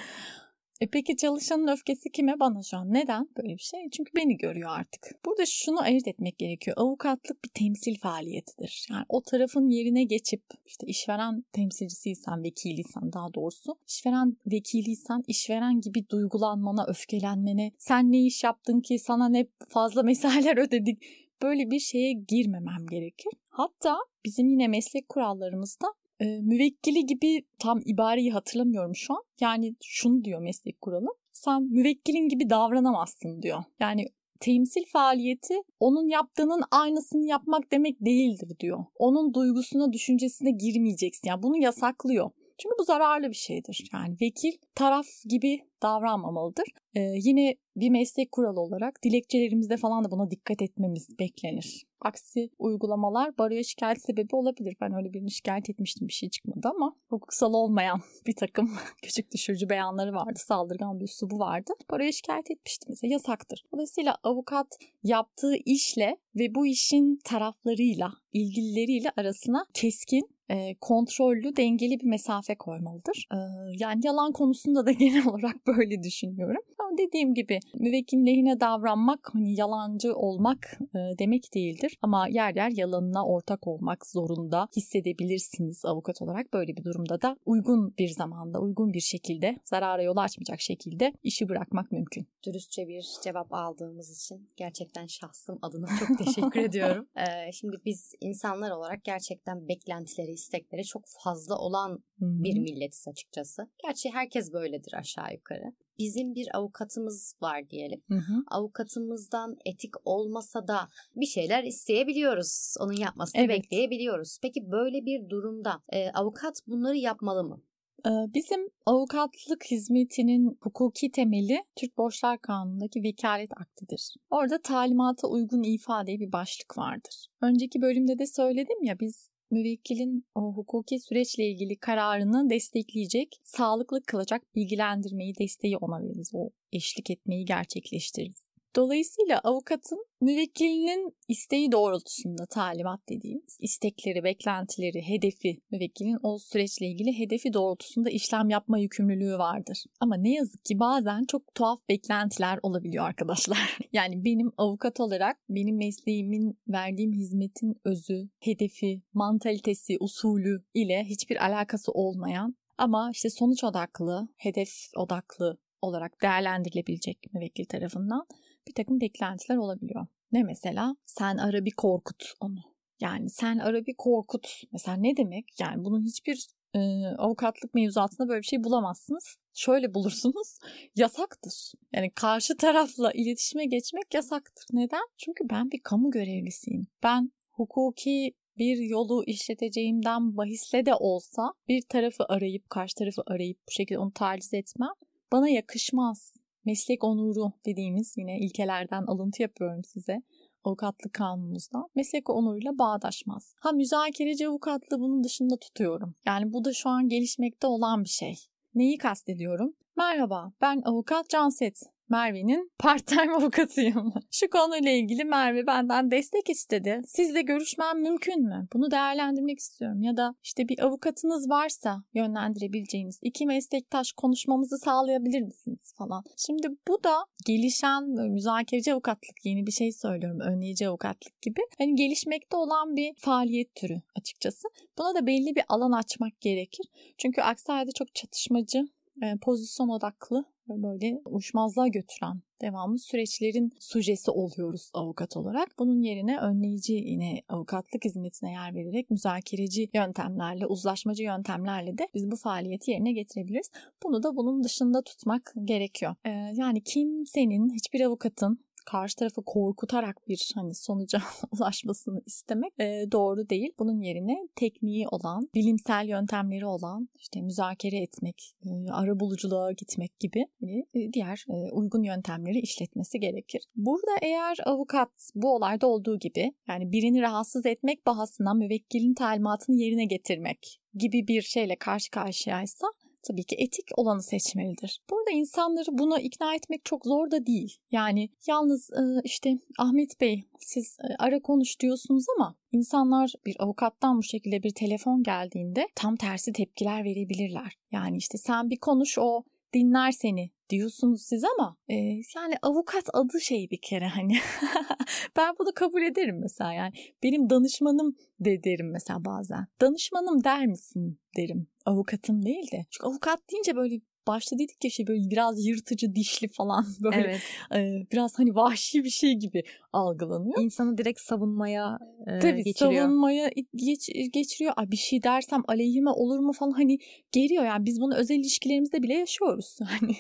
[0.82, 2.40] E peki çalışanın öfkesi kime?
[2.40, 2.94] Bana şu an.
[2.94, 3.80] Neden böyle bir şey?
[3.92, 5.26] Çünkü beni görüyor artık.
[5.26, 6.78] Burada şunu ayırt etmek gerekiyor.
[6.80, 8.88] Avukatlık bir temsil faaliyetidir.
[8.92, 16.10] Yani o tarafın yerine geçip işte işveren temsilcisiysen, vekiliysen daha doğrusu işveren vekiliysen işveren gibi
[16.10, 21.04] duygulanmana, öfkelenmene, sen ne iş yaptın ki sana ne fazla mesailer ödedik
[21.42, 23.32] böyle bir şeye girmemem gerekir.
[23.50, 25.88] Hatta bizim yine meslek kurallarımızda
[26.22, 29.24] e, müvekkili gibi tam ibareyi hatırlamıyorum şu an.
[29.42, 31.08] Yani şunu diyor meslek kuralı.
[31.32, 33.64] Sen müvekkilin gibi davranamazsın diyor.
[33.80, 34.06] Yani
[34.40, 38.86] temsil faaliyeti onun yaptığının aynısını yapmak demek değildir diyor.
[38.96, 41.30] Onun duygusuna, düşüncesine girmeyeceksin.
[41.30, 42.32] Yani bunu yasaklıyor.
[42.58, 43.90] Çünkü bu zararlı bir şeydir.
[43.94, 46.66] Yani vekil taraf gibi davranmamalıdır.
[46.96, 51.86] Ee, yine bir meslek kuralı olarak dilekçelerimizde falan da buna dikkat etmemiz beklenir.
[52.02, 54.76] Aksi uygulamalar baroya şikayet sebebi olabilir.
[54.82, 58.72] Ben öyle birini şikayet etmiştim bir şey çıkmadı ama hukuksal olmayan bir takım
[59.02, 60.40] küçük düşürücü beyanları vardı.
[60.40, 61.72] Saldırgan bir üslubu vardı.
[61.92, 63.64] Baroya şikayet etmiştim mesela yasaktır.
[63.74, 64.68] Dolayısıyla avukat
[65.04, 73.28] yaptığı işle ve bu işin taraflarıyla, ilgilileriyle arasına keskin e, kontrollü, dengeli bir mesafe koymalıdır.
[73.34, 73.38] E,
[73.80, 76.62] yani yalan konusunda da genel olarak böyle düşünüyorum.
[76.98, 81.98] Dediğim gibi müvekkilin lehine davranmak hani yalancı olmak e, demek değildir.
[82.02, 86.54] Ama yer yer yalanına ortak olmak zorunda hissedebilirsiniz avukat olarak.
[86.54, 91.50] Böyle bir durumda da uygun bir zamanda, uygun bir şekilde zarara yol açmayacak şekilde işi
[91.50, 92.28] bırakmak mümkün.
[92.46, 97.08] Dürüstçe bir cevap aldığımız için gerçekten şahsım adına çok teşekkür ediyorum.
[97.18, 103.68] Ee, şimdi biz insanlar olarak gerçekten beklentileri, istekleri çok fazla olan bir milletiz açıkçası.
[103.84, 105.74] Gerçi herkes böyledir aşağı yukarı.
[106.02, 108.02] Bizim bir avukatımız var diyelim.
[108.08, 108.44] Hı hı.
[108.48, 110.80] Avukatımızdan etik olmasa da
[111.16, 112.76] bir şeyler isteyebiliyoruz.
[112.80, 113.50] Onun yapmasını Evet.
[113.50, 114.38] bekleyebiliyoruz.
[114.42, 117.62] Peki böyle bir durumda e, avukat bunları yapmalı mı?
[118.06, 124.16] Ee, Bizim avukatlık hizmetinin hukuki temeli Türk Borçlar Kanunu'ndaki vekalet aktidir.
[124.32, 127.28] Orada talimata uygun ifade bir başlık vardır.
[127.42, 134.56] Önceki bölümde de söyledim ya biz müvekkilin o hukuki süreçle ilgili kararını destekleyecek, sağlıklı kılacak
[134.56, 136.32] bilgilendirmeyi, desteği ona veririz.
[136.34, 138.51] O eşlik etmeyi gerçekleştiririz.
[138.76, 147.54] Dolayısıyla avukatın müvekkilinin isteği doğrultusunda talimat dediğimiz istekleri, beklentileri, hedefi, müvekkilin o süreçle ilgili hedefi
[147.54, 149.84] doğrultusunda işlem yapma yükümlülüğü vardır.
[150.00, 153.78] Ama ne yazık ki bazen çok tuhaf beklentiler olabiliyor arkadaşlar.
[153.94, 161.92] Yani benim avukat olarak benim mesleğimin verdiğim hizmetin özü, hedefi, mantalitesi, usulü ile hiçbir alakası
[161.92, 168.26] olmayan ama işte sonuç odaklı, hedef odaklı olarak değerlendirilebilecek müvekkil tarafından
[168.72, 170.08] bir takım beklentiler olabiliyor.
[170.32, 170.96] Ne mesela?
[171.06, 172.60] Sen ara bir korkut onu.
[173.02, 174.48] Yani sen ara bir korkut.
[174.72, 175.46] Mesela ne demek?
[175.60, 179.36] Yani bunun hiçbir e, avukatlık mevzuatında böyle bir şey bulamazsınız.
[179.54, 180.60] Şöyle bulursunuz.
[180.96, 181.72] Yasaktır.
[181.94, 184.66] Yani karşı tarafla iletişime geçmek yasaktır.
[184.74, 185.08] Neden?
[185.18, 186.88] Çünkü ben bir kamu görevlisiyim.
[187.04, 193.72] Ben hukuki bir yolu işleteceğimden bahisle de olsa bir tarafı arayıp karşı tarafı arayıp bu
[193.72, 194.94] şekilde onu taciz etmem
[195.32, 196.34] bana yakışmaz.
[196.66, 200.22] Meslek onuru dediğimiz yine ilkelerden alıntı yapıyorum size
[200.64, 203.54] avukatlık kanunumuzdan meslek onuruyla bağdaşmaz.
[203.60, 206.16] Ha müzakereci avukatlığı bunun dışında tutuyorum.
[206.26, 208.36] Yani bu da şu an gelişmekte olan bir şey.
[208.76, 209.74] Neyi kastediyorum?
[209.98, 211.91] Merhaba ben avukat Canset.
[212.12, 214.14] Merve'nin part-time avukatıyım.
[214.32, 217.02] Şu konuyla ilgili Merve benden destek istedi.
[217.06, 218.68] Sizle görüşmem mümkün mü?
[218.74, 220.04] Bunu değerlendirmek istiyorum.
[220.04, 226.24] Ya da işte bir avukatınız varsa yönlendirebileceğiniz iki meslektaş konuşmamızı sağlayabilir misiniz falan.
[226.38, 230.40] Şimdi bu da gelişen müzakereci avukatlık yeni bir şey söylüyorum.
[230.40, 231.62] Önleyici avukatlık gibi.
[231.78, 234.68] Hani gelişmekte olan bir faaliyet türü açıkçası.
[234.98, 236.86] Buna da belli bir alan açmak gerekir.
[237.18, 238.86] Çünkü aksi halde çok çatışmacı,
[239.24, 240.46] e, pozisyon odaklı
[240.78, 245.70] böyle uçmazlığa götüren devamlı süreçlerin sujesi oluyoruz avukat olarak.
[245.80, 252.36] Bunun yerine önleyici yine avukatlık hizmetine yer vererek müzakereci yöntemlerle, uzlaşmacı yöntemlerle de biz bu
[252.36, 253.72] faaliyeti yerine getirebiliriz.
[254.04, 256.16] Bunu da bunun dışında tutmak gerekiyor.
[256.26, 261.22] Ee, yani kimsenin, hiçbir avukatın karşı tarafı korkutarak bir hani sonuca
[261.52, 263.72] ulaşmasını istemek e, doğru değil.
[263.80, 270.46] Bunun yerine tekniği olan, bilimsel yöntemleri olan işte müzakere etmek, e, ara buluculuğa gitmek gibi
[270.62, 273.64] hani, e, diğer e, uygun yöntemleri işletmesi gerekir.
[273.76, 280.06] Burada eğer avukat bu olayda olduğu gibi yani birini rahatsız etmek bahasına müvekkilin talimatını yerine
[280.06, 282.88] getirmek gibi bir şeyle karşı karşıyaysa
[283.24, 285.02] tabii ki etik olanı seçmelidir.
[285.10, 287.78] Burada insanları buna ikna etmek çok zor da değil.
[287.92, 294.18] Yani yalnız e, işte Ahmet Bey siz e, ara konuş diyorsunuz ama insanlar bir avukattan
[294.18, 297.78] bu şekilde bir telefon geldiğinde tam tersi tepkiler verebilirler.
[297.92, 299.44] Yani işte sen bir konuş o
[299.74, 301.96] dinler seni diyorsunuz siz ama e,
[302.36, 304.38] yani avukat adı şey bir kere hani.
[305.38, 306.94] Ben bunu kabul ederim mesela yani.
[307.24, 309.68] Benim danışmanım de derim mesela bazen.
[309.82, 311.68] Danışmanım der misin derim.
[311.86, 312.86] Avukatım değil de.
[312.90, 317.42] Çünkü avukat deyince böyle başta dedik ya şey böyle biraz yırtıcı dişli falan böyle evet.
[317.76, 319.64] e, biraz hani vahşi bir şey gibi
[319.94, 320.62] algılanıyor.
[320.62, 323.04] İnsanı direkt savunmaya e, Tabii, geçiriyor.
[323.04, 324.74] savunmaya geç, geçiriyor.
[324.76, 326.98] Ay bir şey dersem aleyhime olur mu falan hani
[327.32, 329.78] geliyor yani biz bunu özel ilişkilerimizde bile yaşıyoruz.
[330.02, 330.16] Hani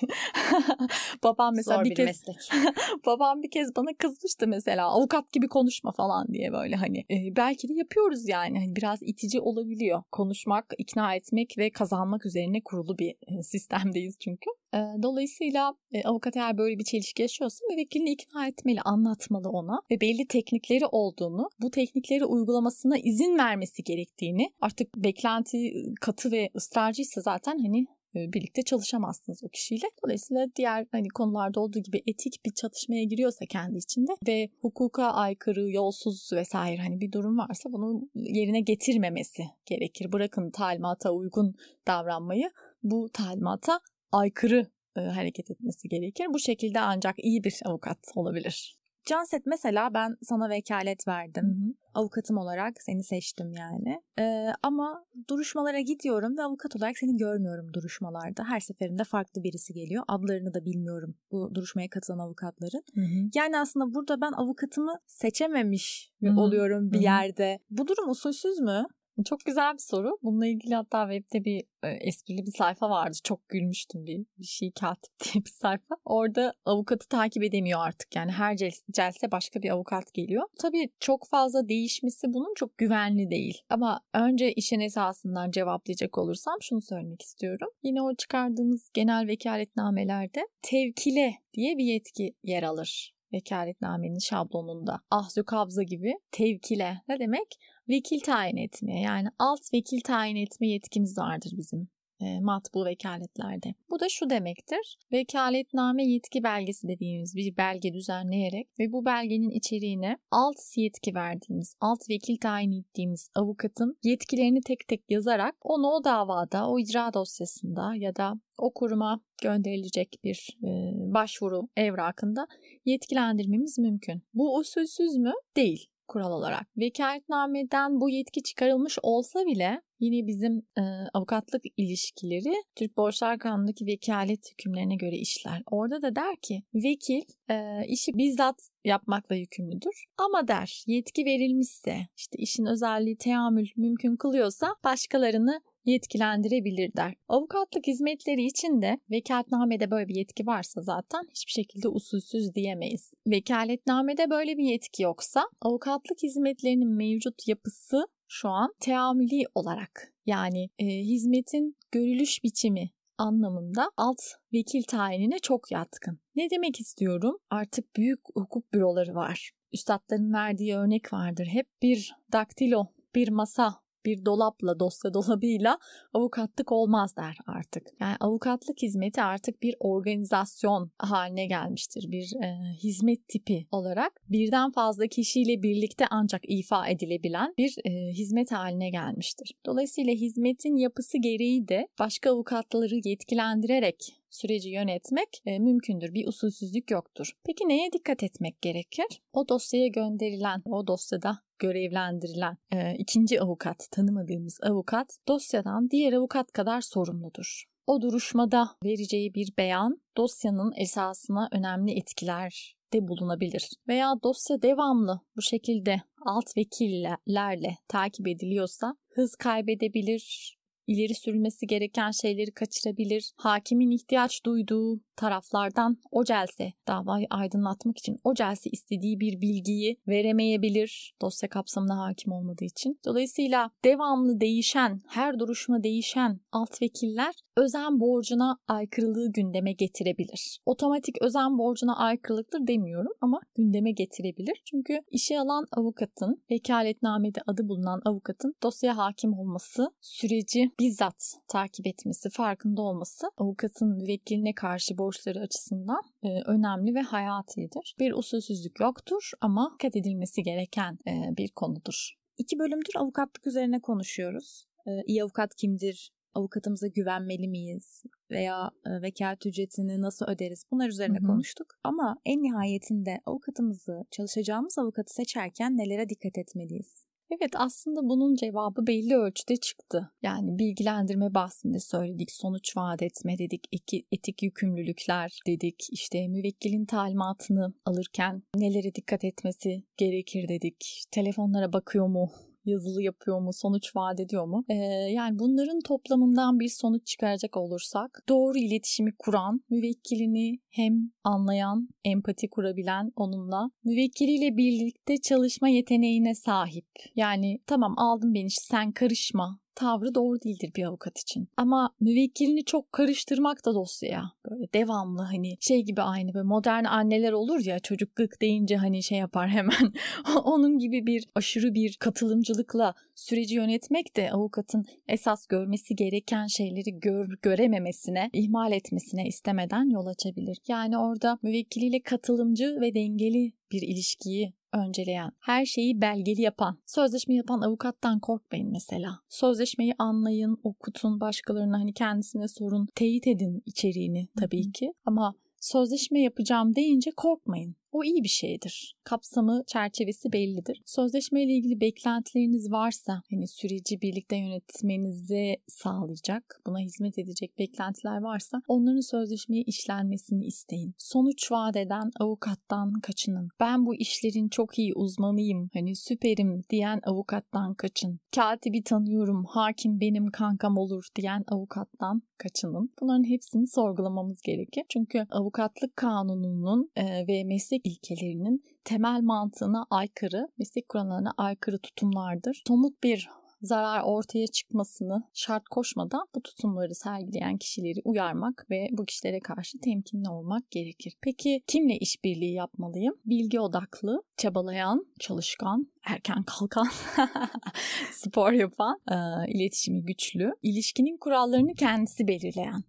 [1.23, 2.35] babam mesela Zor bir, bir kez meslek.
[3.05, 7.69] babam bir kez bana kızmıştı mesela avukat gibi konuşma falan diye böyle hani e, belki
[7.69, 10.03] de yapıyoruz yani hani biraz itici olabiliyor.
[10.11, 14.49] Konuşmak, ikna etmek ve kazanmak üzerine kurulu bir sistemdeyiz çünkü.
[14.73, 20.85] Dolayısıyla avukat eğer böyle bir çelişki yaşıyorsa müvekkilini ikna etmeli, anlatmalı ona ve belli teknikleri
[20.85, 28.61] olduğunu, bu teknikleri uygulamasına izin vermesi gerektiğini, artık beklenti katı ve ısrarcıysa zaten hani birlikte
[28.61, 29.85] çalışamazsınız o kişiyle.
[30.03, 35.71] Dolayısıyla diğer hani konularda olduğu gibi etik bir çatışmaya giriyorsa kendi içinde ve hukuka aykırı,
[35.71, 40.11] yolsuz vesaire hani bir durum varsa bunu yerine getirmemesi gerekir.
[40.11, 41.55] Bırakın talimata uygun
[41.87, 42.51] davranmayı
[42.83, 43.79] bu talimata
[44.11, 46.27] aykırı e, hareket etmesi gerekir.
[46.33, 48.81] Bu şekilde ancak iyi bir avukat olabilir.
[49.05, 51.43] Canset mesela ben sana vekalet verdim.
[51.43, 51.73] Hı hı.
[51.93, 54.01] Avukatım olarak seni seçtim yani.
[54.19, 58.43] Ee, ama duruşmalara gidiyorum ve avukat olarak seni görmüyorum duruşmalarda.
[58.43, 60.03] Her seferinde farklı birisi geliyor.
[60.07, 62.83] Adlarını da bilmiyorum bu duruşmaya katılan avukatların.
[62.95, 63.29] Hı hı.
[63.35, 66.39] Yani aslında burada ben avukatımı seçememiş hı hı.
[66.39, 67.03] oluyorum bir hı hı.
[67.03, 67.59] yerde.
[67.69, 68.85] Bu durum usulsüz mü?
[69.25, 70.17] Çok güzel bir soru.
[70.23, 73.17] Bununla ilgili hatta webde bir e, esprili bir sayfa vardı.
[73.23, 75.95] Çok gülmüştüm bir, bir şey katip diye bir sayfa.
[76.05, 78.15] Orada avukatı takip edemiyor artık.
[78.15, 78.57] Yani her
[78.91, 80.43] celse başka bir avukat geliyor.
[80.59, 83.61] Tabii çok fazla değişmesi bunun çok güvenli değil.
[83.69, 87.69] Ama önce işin esasından cevaplayacak olursam şunu söylemek istiyorum.
[87.83, 94.99] Yine o çıkardığımız genel vekaletnamelerde tevkile diye bir yetki yer alır vekaletnamenin şablonunda.
[95.11, 97.57] Ahzü kabza gibi tevkile ne demek?
[97.91, 101.89] vekil tayin etmeye yani alt vekil tayin etme yetkimiz vardır bizim
[102.21, 103.73] e, matbu vekaletlerde.
[103.89, 104.97] Bu da şu demektir.
[105.11, 112.09] Vekaletname yetki belgesi dediğimiz bir belge düzenleyerek ve bu belgenin içeriğine alt yetki verdiğimiz, alt
[112.09, 118.15] vekil tayin ettiğimiz avukatın yetkilerini tek tek yazarak onu o davada, o icra dosyasında ya
[118.15, 120.69] da o kuruma gönderilecek bir e,
[121.13, 122.47] başvuru evrakında
[122.85, 124.23] yetkilendirmemiz mümkün.
[124.33, 125.33] Bu usulsüz mü?
[125.55, 126.67] Değil kural olarak.
[126.77, 130.81] Vekaletnameden bu yetki çıkarılmış olsa bile yine bizim e,
[131.13, 135.63] avukatlık ilişkileri Türk Borçlar Kanunu'ndaki vekalet hükümlerine göre işler.
[135.71, 140.05] Orada da der ki vekil e, işi bizzat yapmakla yükümlüdür.
[140.17, 147.13] Ama der yetki verilmişse işte işin özelliği teamül mümkün kılıyorsa başkalarını yetkilendirebilir der.
[147.27, 153.13] Avukatlık hizmetleri için de vekaletnamede böyle bir yetki varsa zaten hiçbir şekilde usulsüz diyemeyiz.
[153.27, 160.85] Vekaletnamede böyle bir yetki yoksa avukatlık hizmetlerinin mevcut yapısı şu an teamüli olarak yani e,
[160.85, 164.21] hizmetin görülüş biçimi anlamında alt
[164.53, 166.19] vekil tayinine çok yatkın.
[166.35, 167.37] Ne demek istiyorum?
[167.49, 169.51] Artık büyük hukuk büroları var.
[169.73, 171.45] Üstadların verdiği örnek vardır.
[171.45, 175.77] Hep bir daktilo, bir masa bir dolapla, dosya dolabıyla
[176.13, 177.83] avukatlık olmaz der artık.
[177.99, 182.11] Yani avukatlık hizmeti artık bir organizasyon haline gelmiştir.
[182.11, 188.51] Bir e, hizmet tipi olarak birden fazla kişiyle birlikte ancak ifa edilebilen bir e, hizmet
[188.51, 189.53] haline gelmiştir.
[189.65, 196.13] Dolayısıyla hizmetin yapısı gereği de başka avukatları yetkilendirerek süreci yönetmek e, mümkündür.
[196.13, 197.31] Bir usulsüzlük yoktur.
[197.45, 199.21] Peki neye dikkat etmek gerekir?
[199.33, 206.81] O dosyaya gönderilen, o dosyada görevlendirilen e, ikinci avukat, tanımadığımız avukat dosyadan diğer avukat kadar
[206.81, 207.63] sorumludur.
[207.87, 213.69] o duruşmada vereceği bir beyan dosyanın esasına önemli etkiler de bulunabilir.
[213.87, 220.57] Veya dosya devamlı bu şekilde alt vekillerle takip ediliyorsa hız kaybedebilir,
[220.91, 223.31] ileri sürülmesi gereken şeyleri kaçırabilir.
[223.35, 231.13] Hakimin ihtiyaç duyduğu taraflardan o celse davayı aydınlatmak için o celse istediği bir bilgiyi veremeyebilir
[231.21, 232.99] dosya kapsamına hakim olmadığı için.
[233.05, 240.59] Dolayısıyla devamlı değişen, her duruşma değişen alt vekiller özen borcuna aykırılığı gündeme getirebilir.
[240.65, 244.61] Otomatik özen borcuna aykırılıktır demiyorum ama gündeme getirebilir.
[244.65, 252.29] Çünkü işe alan avukatın, vekaletnamede adı bulunan avukatın dosyaya hakim olması, süreci bizzat takip etmesi,
[252.29, 257.95] farkında olması avukatın müvekkiline karşı borçları açısından e, önemli ve hayatidir.
[257.99, 262.11] Bir usulsüzlük yoktur ama dikkat edilmesi gereken e, bir konudur.
[262.37, 264.65] İki bölümdür avukatlık üzerine konuşuyoruz.
[264.87, 266.11] E, iyi avukat kimdir?
[266.33, 268.03] Avukatımıza güvenmeli miyiz?
[268.31, 270.63] Veya e, vekalet ücretini nasıl öderiz?
[270.71, 271.27] Bunlar üzerine Hı-hı.
[271.27, 271.67] konuştuk.
[271.83, 277.10] Ama en nihayetinde avukatımızı, çalışacağımız avukatı seçerken nelere dikkat etmeliyiz?
[277.31, 280.11] Evet aslında bunun cevabı belli ölçüde çıktı.
[280.21, 283.65] Yani bilgilendirme bahsinde söyledik, sonuç vaat etme dedik,
[284.11, 292.31] etik yükümlülükler dedik, işte müvekkilin talimatını alırken nelere dikkat etmesi gerekir dedik, telefonlara bakıyor mu
[292.65, 294.63] yazılı yapıyor mu, sonuç vaat ediyor mu?
[294.69, 294.75] Ee,
[295.11, 303.11] yani bunların toplamından bir sonuç çıkaracak olursak doğru iletişimi kuran, müvekkilini hem anlayan, empati kurabilen
[303.15, 306.87] onunla, müvekkiliyle birlikte çalışma yeteneğine sahip.
[307.15, 311.47] Yani tamam aldım beni sen karışma tavrı doğru değildir bir avukat için.
[311.57, 317.31] Ama müvekkilini çok karıştırmak da dosyaya böyle devamlı hani şey gibi aynı böyle modern anneler
[317.31, 319.93] olur ya çocuk gık deyince hani şey yapar hemen.
[320.43, 327.29] Onun gibi bir aşırı bir katılımcılıkla süreci yönetmek de avukatın esas görmesi gereken şeyleri gör,
[327.41, 330.57] görememesine, ihmal etmesine istemeden yol açabilir.
[330.67, 337.61] Yani orada müvekkiliyle katılımcı ve dengeli bir ilişkiyi önceleyen, her şeyi belgeli yapan, sözleşme yapan
[337.61, 339.19] avukattan korkmayın mesela.
[339.29, 344.93] Sözleşmeyi anlayın, okutun, başkalarına hani kendisine sorun, teyit edin içeriğini tabii ki.
[345.05, 347.75] Ama sözleşme yapacağım deyince korkmayın.
[347.91, 348.95] O iyi bir şeydir.
[349.03, 350.81] Kapsamı, çerçevesi bellidir.
[350.85, 358.61] Sözleşme ile ilgili beklentileriniz varsa, hani süreci birlikte yönetmenizi sağlayacak, buna hizmet edecek beklentiler varsa
[358.67, 360.93] onların sözleşmeye işlenmesini isteyin.
[360.97, 363.49] Sonuç vaat eden avukattan kaçının.
[363.59, 368.19] Ben bu işlerin çok iyi uzmanıyım, hani süperim diyen avukattan kaçın.
[368.35, 372.93] Katibi tanıyorum, hakim benim kankam olur diyen avukattan kaçının.
[373.01, 374.83] Bunların hepsini sorgulamamız gerekir.
[374.89, 376.91] Çünkü avukatlık kanununun
[377.27, 382.63] ve meslek ilkelerinin temel mantığına aykırı, meslek kurallarına aykırı tutumlardır.
[382.67, 383.29] Somut bir
[383.61, 390.29] zarar ortaya çıkmasını şart koşmadan bu tutumları sergileyen kişileri uyarmak ve bu kişilere karşı temkinli
[390.29, 391.13] olmak gerekir.
[391.21, 393.15] Peki kimle işbirliği yapmalıyım?
[393.25, 396.87] Bilgi odaklı, çabalayan, çalışkan, erken kalkan,
[398.11, 398.99] spor yapan,
[399.47, 402.83] iletişimi güçlü, ilişkinin kurallarını kendisi belirleyen.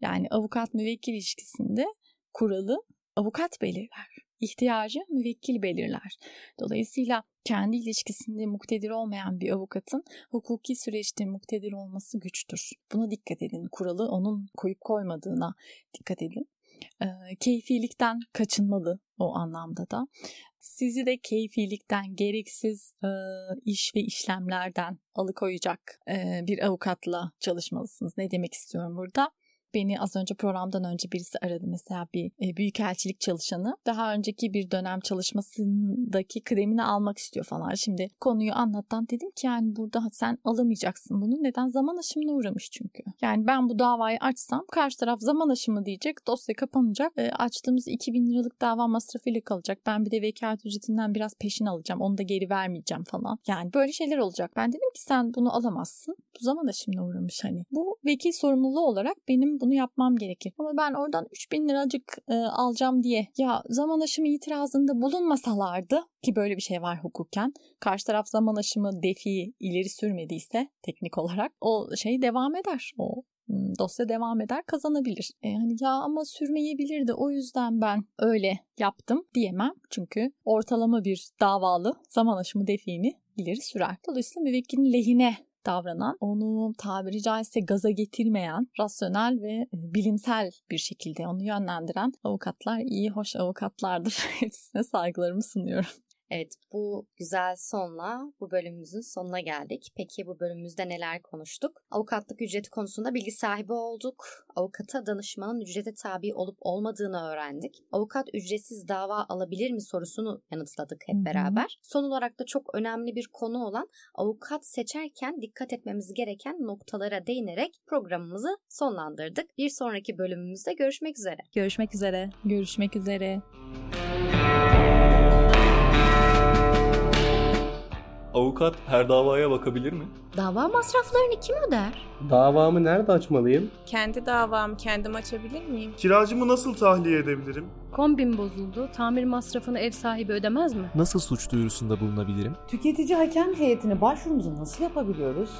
[0.00, 1.84] Yani avukat müvekkil ilişkisinde
[2.34, 2.82] kuralı
[3.16, 6.18] avukat belirler ihtiyacı müvekkil belirler.
[6.60, 12.70] Dolayısıyla kendi ilişkisinde muktedir olmayan bir avukatın hukuki süreçte muktedir olması güçtür.
[12.92, 13.68] Buna dikkat edin.
[13.72, 15.54] Kuralı onun koyup koymadığına
[15.98, 16.48] dikkat edin.
[17.02, 17.06] E,
[17.40, 20.06] keyfilikten kaçınmalı o anlamda da.
[20.58, 23.08] Sizi de keyfilikten, gereksiz e,
[23.64, 28.12] iş ve işlemlerden alıkoyacak e, bir avukatla çalışmalısınız.
[28.18, 29.30] Ne demek istiyorum burada?
[29.74, 33.76] Beni az önce programdan önce birisi aradı mesela bir e, büyükelçilik çalışanı.
[33.86, 37.74] Daha önceki bir dönem çalışmasındaki kremini almak istiyor falan.
[37.74, 41.34] Şimdi konuyu anlattan dedim ki yani burada sen alamayacaksın bunu.
[41.42, 41.68] Neden?
[41.68, 43.02] Zaman aşımına uğramış çünkü.
[43.22, 46.26] Yani ben bu davayı açsam karşı taraf zaman aşımı diyecek.
[46.26, 47.12] Dosya kapanacak.
[47.16, 49.78] E, açtığımız 2000 liralık dava masrafıyla kalacak.
[49.86, 52.00] Ben bir de vekalet ücretinden biraz peşin alacağım.
[52.00, 53.38] Onu da geri vermeyeceğim falan.
[53.48, 54.50] Yani böyle şeyler olacak.
[54.56, 56.16] Ben dedim ki sen bunu alamazsın.
[56.40, 57.64] Bu zaman aşımına uğramış hani.
[57.70, 60.52] Bu vekil sorumluluğu olarak benim bu bunu yapmam gerekir.
[60.58, 66.56] Ama ben oradan 3000 liracık e, alacağım diye ya zaman aşımı itirazında bulunmasalardı ki böyle
[66.56, 67.52] bir şey var hukuken.
[67.80, 72.92] Karşı taraf zaman aşımı defi ileri sürmediyse teknik olarak o şey devam eder.
[72.98, 73.22] O
[73.78, 75.30] dosya devam eder kazanabilir.
[75.42, 79.72] E hani ya ama sürmeyebilirdi o yüzden ben öyle yaptım diyemem.
[79.90, 83.96] Çünkü ortalama bir davalı zaman aşımı defini ileri sürer.
[84.08, 85.36] Dolayısıyla müvekkilin lehine
[85.66, 92.78] davranan, onu tabiri caizse gaza getirmeyen, rasyonel ve e, bilimsel bir şekilde onu yönlendiren avukatlar
[92.78, 94.12] iyi, hoş avukatlardır.
[94.40, 95.90] Hepsine saygılarımı sunuyorum.
[96.30, 99.92] Evet bu güzel sonla bu bölümümüzün sonuna geldik.
[99.96, 101.82] Peki bu bölümümüzde neler konuştuk?
[101.90, 104.24] Avukatlık ücreti konusunda bilgi sahibi olduk.
[104.56, 107.82] Avukata danışmanın ücrete tabi olup olmadığını öğrendik.
[107.92, 111.78] Avukat ücretsiz dava alabilir mi sorusunu yanıtladık hep beraber.
[111.82, 117.80] Son olarak da çok önemli bir konu olan avukat seçerken dikkat etmemiz gereken noktalara değinerek
[117.86, 119.58] programımızı sonlandırdık.
[119.58, 121.40] Bir sonraki bölümümüzde görüşmek üzere.
[121.54, 122.30] Görüşmek üzere.
[122.44, 123.42] Görüşmek üzere.
[128.36, 130.04] Avukat her davaya bakabilir mi?
[130.36, 132.06] Dava masraflarını kim öder?
[132.30, 133.70] Davamı nerede açmalıyım?
[133.86, 135.92] Kendi davamı kendim açabilir miyim?
[135.96, 137.64] Kiracımı nasıl tahliye edebilirim?
[137.92, 138.88] Kombin bozuldu.
[138.96, 140.90] Tamir masrafını ev sahibi ödemez mi?
[140.94, 142.52] Nasıl suç duyurusunda bulunabilirim?
[142.68, 145.50] Tüketici hakem heyetine başvurumuzu nasıl yapabiliyoruz?